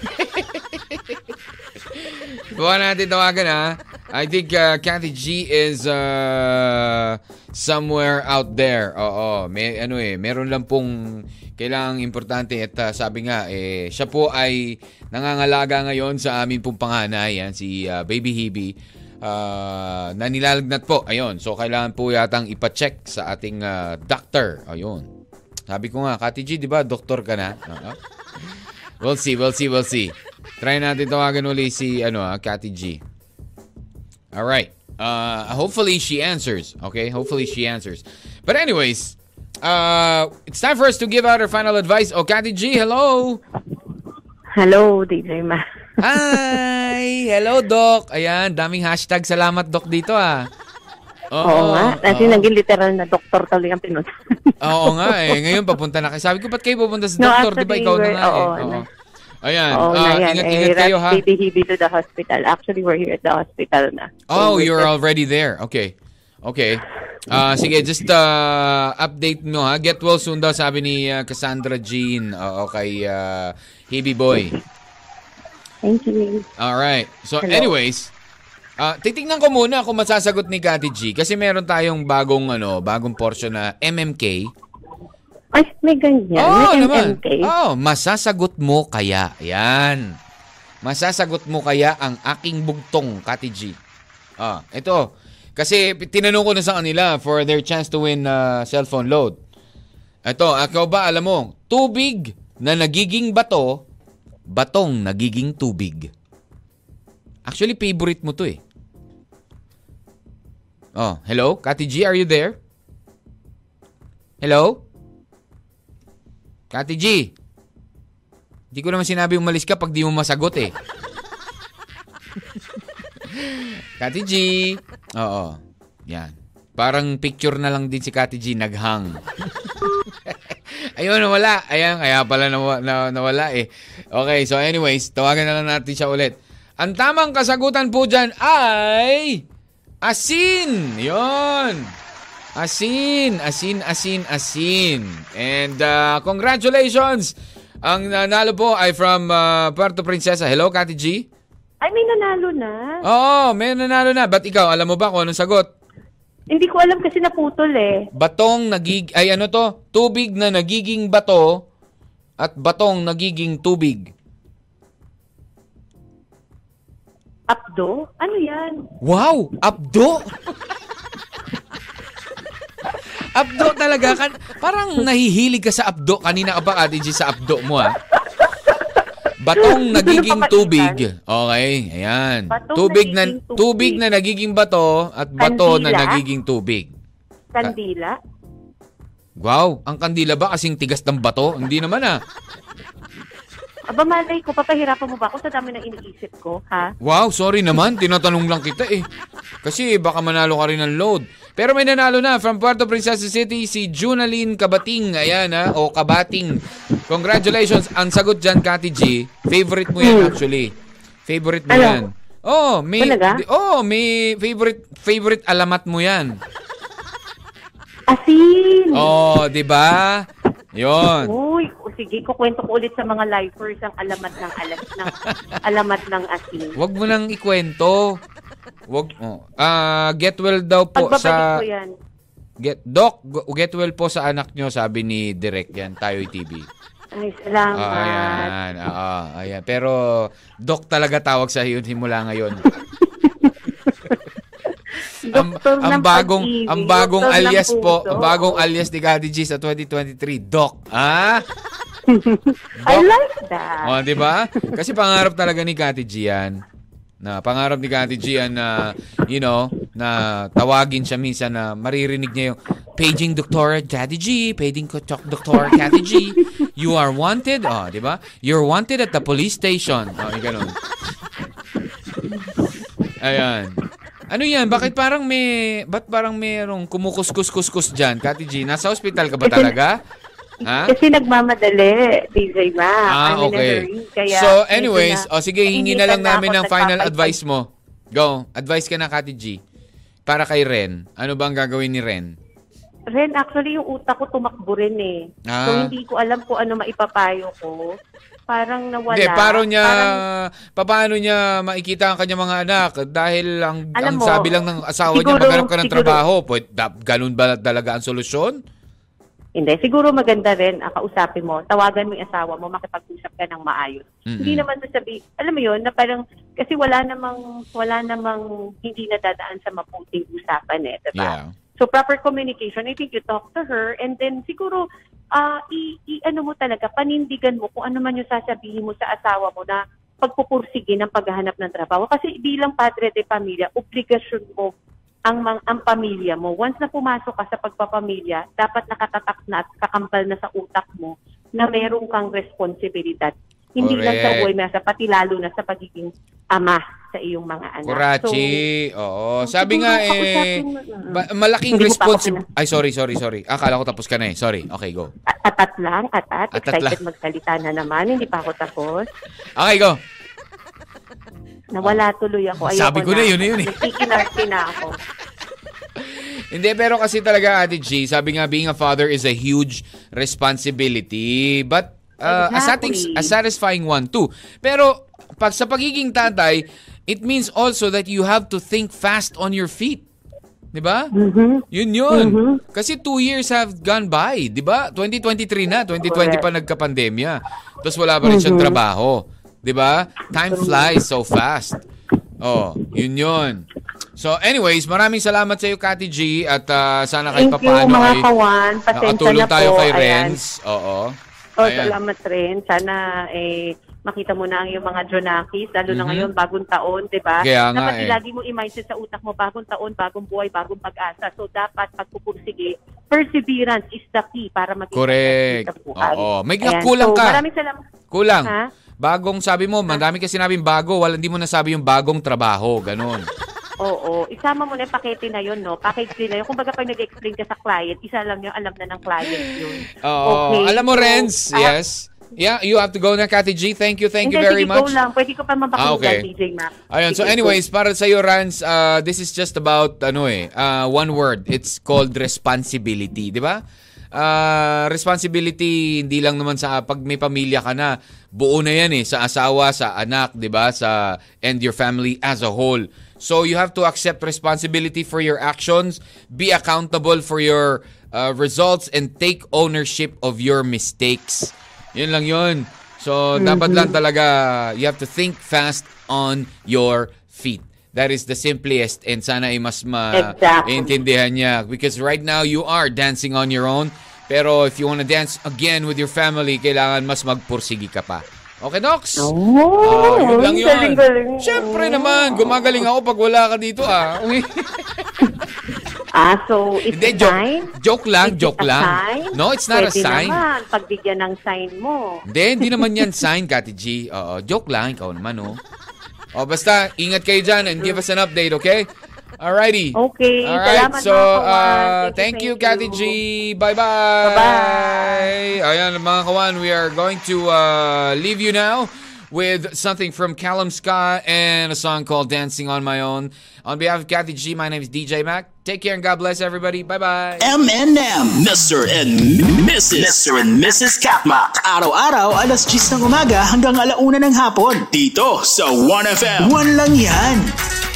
[2.55, 3.65] Buwan natin tawagan ha.
[4.11, 7.19] I think uh, Kathy G is uh,
[7.55, 8.91] somewhere out there.
[8.99, 11.23] Oo, may ano eh, meron lang pong
[11.55, 14.83] kailangang importante at uh, sabi nga eh siya po ay
[15.15, 18.69] nangangalaga ngayon sa amin pong panganay yan si uh, Baby Hebe.
[19.21, 21.05] Uh, na nilalagnat po.
[21.05, 21.39] Ayun.
[21.39, 24.65] So kailangan po yatang ipa-check sa ating uh, doctor.
[24.65, 25.21] Ayun.
[25.71, 27.55] Sabi ko nga, Kati G, di ba, doktor ka na?
[27.55, 27.93] Oo.
[28.99, 30.11] We'll see, we'll see, we'll see.
[30.59, 32.99] Try natin tawagan uli si ano, ah, Kati G.
[34.33, 34.71] All right.
[34.99, 36.77] Uh, hopefully she answers.
[36.83, 37.09] Okay?
[37.09, 38.05] Hopefully she answers.
[38.45, 39.17] But anyways,
[39.63, 42.13] uh, it's time for us to give out our final advice.
[42.13, 43.41] Oh, Kati G, hello.
[44.55, 45.59] Hello, DJ Ma.
[46.01, 47.27] Hi!
[47.29, 48.11] Hello, Doc.
[48.11, 49.27] Ayan, daming hashtag.
[49.27, 50.47] Salamat, Doc, dito ah.
[51.31, 51.95] Oo nga.
[52.03, 52.33] Kasi oo.
[52.35, 54.11] naging literal na doktor tuloy ang pinunta.
[54.67, 55.39] Oo nga eh.
[55.39, 56.19] Ngayon papunta na kayo.
[56.23, 57.63] Sabi ko, ba't kayo pupunta sa No, doktor?
[57.63, 58.27] Di ba ikaw na nga eh.
[58.27, 58.67] oo, Oo.
[58.67, 58.79] na.
[59.41, 59.73] Ayan.
[59.73, 60.35] Oo ah, na yan.
[60.37, 61.11] ingat-ingat eh, kayo rush ha.
[61.17, 62.41] baby Hebe to the hospital.
[62.45, 64.13] Actually, we're here at the hospital na.
[64.29, 65.57] So, Oh, we're you're just- already there.
[65.65, 65.97] Okay.
[66.41, 66.77] Okay.
[67.29, 69.77] Ah, sige, just uh, update mo ha.
[69.77, 72.33] Get well soon daw, sabi ni uh, Cassandra Jean.
[72.33, 73.53] Oo, kay uh,
[73.93, 74.49] Hebe Boy.
[75.81, 76.45] Thank you.
[76.57, 77.09] Alright.
[77.25, 77.53] So, Hello.
[77.53, 78.13] anyways,
[78.77, 81.13] ah titingnan ko muna kung masasagot ni Kati G.
[81.13, 84.49] Kasi meron tayong bagong, ano, bagong portion na MMK.
[85.51, 86.39] Ay, may ganyan.
[86.39, 87.05] Oo may naman.
[87.19, 87.27] MMK.
[87.43, 89.35] Oh, masasagot mo kaya.
[89.43, 90.15] Yan.
[90.81, 93.75] Masasagot mo kaya ang aking bugtong, Kati G.
[94.39, 95.13] Ah, ito.
[95.53, 99.37] Kasi tinanong ko na sa kanila for their chance to win uh, cellphone load.
[100.25, 103.85] Ito, ikaw ba alam mo, tubig na nagiging bato,
[104.47, 106.15] batong nagiging tubig.
[107.45, 108.63] Actually, favorite mo to eh.
[110.95, 111.59] Oh, hello?
[111.59, 112.57] Kati G, are you there?
[114.41, 114.90] Hello?
[116.71, 117.35] Kati G.
[118.71, 120.71] Hindi ko naman sinabi umalis ka pag di mo masagot eh.
[123.99, 124.33] Kati G.
[125.19, 125.59] Oo.
[126.07, 126.31] Yan.
[126.73, 129.19] Parang picture na lang din si Kati G naghang.
[130.99, 131.67] Ayun, nawala.
[131.67, 133.67] Ayan, kaya pala nawa- na, nawala eh.
[134.07, 136.39] Okay, so anyways, tawagan na lang natin siya ulit.
[136.79, 139.45] Ang tamang kasagutan po dyan ay
[139.99, 140.95] asin.
[140.97, 141.75] Yon.
[142.51, 145.07] Asin, asin, asin, asin.
[145.39, 147.39] And uh, congratulations!
[147.79, 150.51] Ang nanalo po ay from uh, Puerto Princesa.
[150.51, 151.31] Hello, Kati G?
[151.79, 152.73] Ay, may nanalo na.
[153.07, 154.27] Oo, may nanalo na.
[154.27, 155.79] Ba't ikaw, alam mo ba kung anong sagot?
[156.51, 158.11] Hindi ko alam kasi naputol eh.
[158.11, 159.15] Batong nagig...
[159.15, 159.87] Ay ano to?
[159.95, 161.71] Tubig na nagiging bato
[162.35, 164.11] at batong nagiging tubig.
[167.47, 168.11] Abdo?
[168.19, 168.91] Ano yan?
[168.99, 169.55] Wow!
[169.63, 170.19] Abdo!
[173.33, 174.09] abdo talaga.
[174.17, 176.19] Kan, parang nahihilig ka sa abdo.
[176.21, 177.95] Kanina ka pa, Ate G, sa abdo mo, ha?
[179.41, 180.95] Batong Gusto nagiging na tubig.
[181.25, 182.43] Okay, ayan.
[182.45, 183.57] Batong tubig na tubig.
[183.57, 186.01] tubig na nagiging bato at bato na Kandila?
[186.05, 186.85] nagiging tubig.
[187.49, 188.21] Kandila?
[189.41, 191.57] Wow, ang kandila ba kasing tigas ng bato?
[191.57, 192.21] Hindi naman ah.
[193.91, 196.95] Aba, malay ko, papahirapan mo ba ako sa dami ng iniisip ko, ha?
[196.97, 197.99] Wow, sorry naman.
[197.99, 199.03] Tinatanong lang kita eh.
[199.61, 201.27] Kasi baka manalo ka rin ng load.
[201.53, 205.13] Pero may nanalo na from Puerto Princesa City si Junaline Kabating.
[205.13, 206.63] Ayan ha, o Kabating.
[207.05, 207.91] Congratulations.
[207.93, 209.01] Ang sagot dyan, Kati G,
[209.43, 210.71] favorite mo yan actually.
[211.21, 211.83] Favorite mo Ano?
[211.83, 212.03] yan.
[212.41, 213.37] Oh, may Talaga?
[213.49, 216.41] oh, may favorite favorite alamat mo 'yan.
[218.07, 218.91] Asin!
[218.91, 220.25] Oh, 'di ba?
[220.71, 221.27] 'Yon.
[221.27, 221.67] Uy,
[221.99, 225.09] sige, kukwento ko ulit sa mga lifers ang alamat ng alas ng
[225.67, 226.69] alamat ng asin.
[226.79, 228.17] Wag mo nang ikwento.
[228.87, 229.47] Wag oh.
[229.59, 231.89] Ah, get well daw po Pagbabalik sa ko yan.
[232.61, 233.25] Get Doc,
[233.57, 236.61] get well po sa anak nyo, sabi ni Direk yan, Tayoy TV.
[237.11, 237.81] Ay, salamat.
[237.83, 238.73] Ah, ayan.
[238.79, 239.63] Oo, ayan.
[239.67, 239.93] Pero
[240.61, 242.61] Doc talaga tawag sa iyo simula ngayon.
[245.35, 249.29] Ang, ang ng bagong pag-ibig, ang bagong doktor alias po, ang bagong alias ni Kati
[249.29, 250.87] G sa 2023, Doc.
[250.91, 251.41] Ah?
[252.91, 253.85] I like that.
[253.87, 254.49] Oh, 'di ba?
[254.51, 256.65] Kasi pangarap talaga ni Kati G yan.
[257.21, 258.97] Na pangarap ni Kati G yan na
[259.29, 262.61] you know, na tawagin siya minsan na maririnig niya yung
[262.97, 263.85] paging Dr.
[263.85, 264.27] Daddy G,
[264.57, 265.69] paging ko Doc- Dr.
[265.73, 266.13] Kati G.
[266.75, 267.63] You are wanted.
[267.69, 268.19] Oh, 'di ba?
[268.41, 270.11] You're wanted at the police station.
[270.17, 270.69] Oh, yung ganun.
[273.21, 273.77] Ayan.
[274.31, 274.71] Ano yan?
[274.71, 278.23] Bakit parang may, ba't parang mayroong kumukuskus-kuskus dyan?
[278.23, 280.07] Kati G, nasa hospital ka ba talaga?
[280.63, 280.87] Ha?
[280.87, 282.87] Kasi nagmamadali, DJ Ma.
[282.87, 283.77] Ah, I'm in a okay.
[284.15, 287.75] kaya So, anyways, na- oh, sige, hingi na lang namin ng final advice mo.
[288.07, 288.47] Go.
[288.55, 289.59] Advice ka na, Kati G.
[290.23, 291.11] Para kay Ren.
[291.19, 292.39] Ano ba ang gagawin ni Ren?
[293.09, 295.21] Ren, actually, yung utak ko tumakbo rin eh.
[295.43, 295.89] So, Ah.
[295.89, 297.99] hindi ko alam kung ano maipapayo ko.
[298.51, 299.15] Parang nawala.
[299.15, 300.15] Hindi, paano niya, Parang,
[300.75, 302.91] paano niya makikita ang kanyang mga anak?
[303.07, 306.33] Dahil ang, ang mo, sabi lang ng asawa niya, siguro- maghanap ka ng siguro- trabaho.
[306.43, 306.67] Pwede,
[307.07, 308.67] ganun ba talaga ang solusyon?
[309.51, 313.67] hindi, siguro maganda rin, ah, kausapin mo, tawagan mo yung asawa mo, makipag-usap ka ng
[313.67, 314.07] maayos.
[314.23, 314.39] Mm-mm.
[314.39, 316.23] Hindi naman sabi, alam mo yun, na parang,
[316.55, 321.27] kasi wala namang, wala namang hindi nadadaan sa maputing usapan eh, diba?
[321.27, 321.45] Yeah.
[321.83, 324.87] So proper communication, I think you talk to her and then siguro
[325.31, 329.15] ah i, i- ano mo talaga panindigan mo kung ano man yung sasabihin mo sa
[329.15, 329.87] asawa mo na
[330.21, 334.77] pagpupursige ng paghahanap ng trabaho kasi bilang padre de pamilya, obligasyon mo
[335.21, 336.53] ang mang, ang pamilya mo.
[336.57, 341.17] Once na pumasok ka sa pagpapamilya, dapat nakatatak na at kakampal na sa utak mo
[341.53, 343.33] na meron kang responsibilidad.
[343.71, 344.41] Hindi lang sa Correct.
[344.41, 346.11] buhay mesa, pati lalo na sa pagiging
[346.49, 346.75] ama
[347.11, 347.87] sa iyong mga anak.
[347.87, 348.51] Kurachi.
[348.95, 349.47] Oo.
[349.47, 350.79] Sabi nga eh, mo
[351.11, 352.51] ba- malaking mo responsibility.
[352.55, 353.41] Ay, sorry, sorry, sorry.
[353.45, 354.35] Akala ko tapos ka na eh.
[354.35, 354.67] Sorry.
[354.67, 355.15] Okay, go.
[355.23, 356.51] A- Atat lang, atat.
[356.51, 357.07] Atat Excited lang.
[357.07, 358.11] magsalita na naman.
[358.11, 359.07] Hindi pa ako tapos.
[359.55, 359.95] Okay, go.
[361.71, 362.67] Nawala tuloy ako.
[362.67, 363.69] Ayoko Sabi ko na, yun na yun eh.
[363.71, 364.87] Nagkikinarty na ako.
[366.53, 371.63] Hindi, pero kasi talaga, Ate G, sabi nga, being a father is a huge responsibility.
[371.63, 373.17] But, uh, a, sating, Exactly.
[373.17, 374.29] a satisfying one too.
[374.61, 376.69] Pero, pag sa pagiging tatay,
[377.05, 380.05] it means also that you have to think fast on your feet.
[380.71, 381.11] Di ba?
[381.11, 381.67] Mhm.
[381.67, 382.27] Yun yun.
[382.31, 382.53] Mhm.
[382.71, 384.95] Kasi two years have gone by, di ba?
[384.95, 387.43] 2023 na, 2020 pa nagka-pandemya.
[387.83, 388.63] Tapos wala pa rin siyang Mhm.
[388.63, 389.27] trabaho.
[389.59, 390.07] Di ba?
[390.31, 391.75] Time flies so fast.
[392.39, 393.53] Oh, yun yun.
[394.15, 396.45] So anyways, maraming salamat sa iyo, Kati G.
[396.45, 398.73] At ah, sana kahit Thank you, papaano mga ay kawan.
[398.81, 399.77] Pasensya nakatulong na tayo po.
[399.77, 399.91] kay.
[399.93, 400.43] Renz.
[400.65, 400.97] Oo.
[401.61, 401.79] Oh, Ayan.
[401.87, 402.55] salamat rin.
[402.65, 402.95] Sana
[403.29, 406.09] eh makita mo na ang iyong mga Jonakis, lalo na Mhm.
[406.09, 407.45] ngayon, bagong taon, di ba?
[407.45, 408.09] Kaya nga Dapat eh.
[408.09, 411.29] lagi mo i-mindset sa utak mo, bagong taon, bagong buhay, bagong pag-asa.
[411.37, 412.81] So, dapat pagpupursige,
[413.13, 415.67] perseverance is the key para maging Correct.
[415.69, 416.15] sa buhay.
[416.17, 416.41] Oo.
[416.49, 416.81] May Ayan.
[416.81, 417.27] kulang so, ka.
[417.29, 417.83] Maraming salamat.
[418.09, 418.45] Kulang.
[418.49, 418.63] Ha?
[418.97, 423.21] Bagong sabi mo, madami kasi sinabing bago, wala hindi mo nasabi yung bagong trabaho, ganun.
[423.81, 425.81] Oo, isama mo na yung pakete na yun, no?
[425.81, 426.45] Package din na yun.
[426.45, 429.77] Kung baga pag nag-explain ka sa client, isa lang yung alam na ng client yun.
[430.05, 430.31] Oo.
[430.53, 431.89] Okay, Alam mo, so, Renz, ah, yes.
[432.31, 433.75] Yeah, you have to go na, Kati G.
[433.75, 434.87] Thank you, thank you Hindi, very sige, much.
[434.87, 435.11] go lang.
[435.11, 436.19] Pwede ko pa Ah, mapakinggan, okay.
[436.23, 436.71] DJ Mac.
[436.87, 440.87] Ayun, so anyways, para sa iyo, Rans, uh, this is just about, ano eh, uh,
[440.87, 441.43] one word.
[441.51, 443.67] It's called responsibility, di ba?
[444.11, 447.99] Uh, responsibility, hindi lang naman sa pag may pamilya ka na,
[448.31, 450.71] buo na yan eh, sa asawa, sa anak, di ba?
[450.71, 452.83] Sa, and your family as a whole.
[453.21, 456.01] So you have to accept responsibility for your actions,
[456.33, 461.53] be accountable for your uh, results, and take ownership of your mistakes.
[461.93, 462.57] Yun lang yun.
[463.01, 467.61] So, dapat lang talaga, you have to think fast on your feet.
[467.93, 470.69] That is the simplest and sana ay mas Exactly.
[470.69, 471.69] maintindihan niya.
[471.69, 473.93] Because right now, you are dancing on your own.
[474.31, 478.23] Pero if you wanna dance again with your family, kailangan mas magpursigi ka pa.
[478.61, 479.17] Okay, Nox?
[479.17, 479.33] Oh,
[479.81, 480.69] Ah, yun lang yun.
[480.69, 481.29] galing-galing.
[481.41, 484.21] Siyempre naman, gumagaling ako pag wala ka dito ah.
[486.13, 487.61] Ah, so it's Hindi, a joke, sign?
[487.79, 488.83] joke lang, Is joke a lang.
[488.83, 489.23] sign?
[489.33, 490.27] No, it's not a Pwede sign.
[490.27, 492.19] naman, pagbigyan ng sign mo.
[492.21, 493.85] Hindi, hindi naman yan sign, Kati G.
[494.11, 495.55] Oo, joke lang, ikaw naman, oh.
[496.35, 498.91] O, basta, ingat kayo dyan and give us an update, okay?
[499.41, 499.97] Alrighty.
[499.97, 502.93] Okay, Alright, salamat so, uh, Thank thank you, you.
[502.93, 503.55] G.
[503.57, 504.37] Bye-bye.
[504.37, 505.65] Bye-bye.
[505.65, 508.85] Ayan, mga kawan, we are going to uh, leave you now
[509.33, 513.33] with something from Callum Scott and a song called Dancing on My Own.
[513.65, 515.49] On behalf of Kathy G, my name is DJ Mac.
[515.65, 516.83] Take care and God bless everybody.
[516.83, 517.39] Bye-bye.
[517.41, 518.85] M&M, Mr.
[518.93, 519.17] and
[519.65, 520.05] Mrs.
[520.05, 520.37] Mr.
[520.37, 521.01] and Mrs.
[521.01, 521.65] Katmak.
[521.65, 524.85] Araw-araw, alas 10 ng umaga hanggang alauna ng hapon.
[524.93, 526.53] Dito sa 1FM.
[526.53, 527.90] One lang yan.